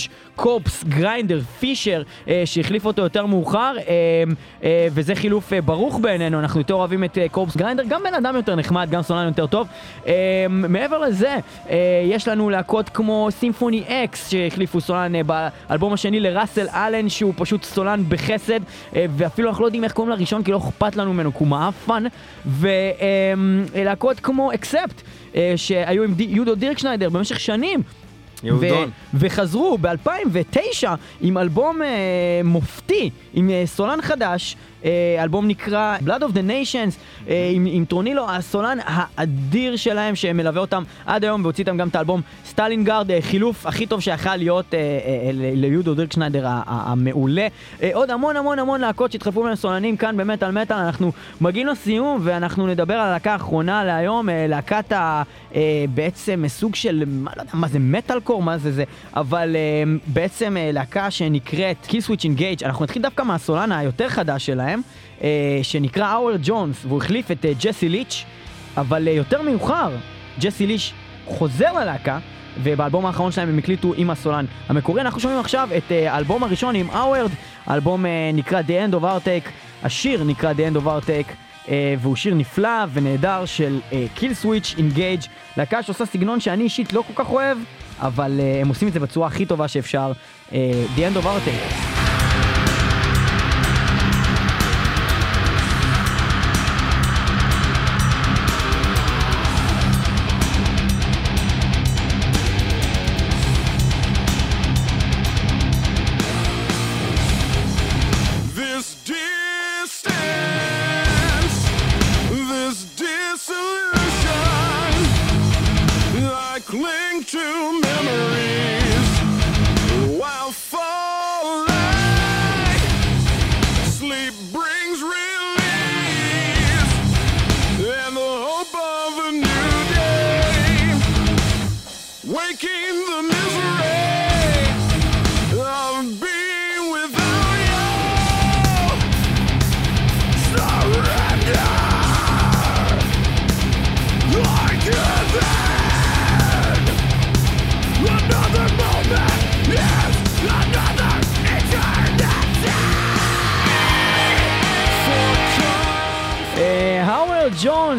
[0.51, 4.23] Corpse, Grinder, פישר, אה, שהחליף אותו יותר מאוחר, אה,
[4.63, 8.13] אה, וזה חילוף אה, ברוך בעינינו, אנחנו יותר אוהבים את אה, Corpse Grinder, גם בן
[8.13, 9.67] אדם יותר נחמד, גם סולן יותר טוב.
[10.07, 11.35] אה, מעבר לזה,
[11.69, 17.33] אה, יש לנו להקות כמו Symphony X, שהחליפו סולן אה, באלבום השני לראסל אלן, שהוא
[17.37, 18.59] פשוט סולן בחסד,
[18.95, 21.47] אה, ואפילו אנחנו לא יודעים איך קוראים לראשון, כי לא אכפת לנו ממנו, כי הוא
[21.47, 22.03] מעפן.
[22.45, 25.01] ולהקות כמו Accept,
[25.55, 27.81] שהיו עם אודו דירקשניידר במשך שנים.
[29.13, 30.87] וחזרו ב-2009
[31.21, 31.87] עם אלבום אה,
[32.43, 34.55] מופתי, עם אה, סולן חדש,
[34.85, 34.89] אה,
[35.23, 36.93] אלבום נקרא Blood of the Nations,
[37.29, 41.95] אה, עם, עם טורנילו, הסולן האדיר שלהם שמלווה אותם עד היום, והוציא איתם גם את
[41.95, 47.47] האלבום סטלינגרד, אה, חילוף הכי טוב שיכל להיות אה, אה, ל- לאודו דירקשניידר המעולה.
[47.83, 52.19] אה, עוד המון המון המון להקות שהתחלפו להם סולנים כאן במטאל מטאל, אנחנו מגיעים לסיום
[52.23, 55.23] ואנחנו נדבר על הלהקה האחרונה להיום, אה, להקת ה...
[55.55, 58.83] אה, בעצם סוג של, מה, לא יודע מה זה מטאל קור, מה זה זה,
[59.15, 64.70] אבל אה, בעצם אה, להקה שנקראת Killswitch Engage, אנחנו נתחיל דווקא מהסולן היותר חדש שלהם,
[65.23, 68.25] אה, שנקרא האוורד ג'ונס, והוא החליף את אה, ג'סי ליץ',
[68.77, 69.91] אבל אה, יותר מאוחר,
[70.39, 70.93] ג'סי ליץ'
[71.25, 72.19] חוזר ללהקה.
[72.63, 75.01] ובאלבום האחרון שלהם הם הקליטו עם הסולן המקורי.
[75.01, 77.31] אנחנו שומעים עכשיו את האלבום הראשון עם האוורד,
[77.65, 79.29] האלבום נקרא The End of Our
[79.83, 81.11] השיר נקרא The End of Our
[81.69, 83.79] אה, והוא שיר נפלא ונהדר של
[84.15, 85.21] קיל סוויץ' אינגייג',
[85.57, 87.57] להקה שעושה סגנון שאני אישית לא כל כך אוהב,
[87.99, 90.11] אבל אה, הם עושים את זה בצורה הכי טובה שאפשר.
[90.53, 92.30] אה, The End of Our.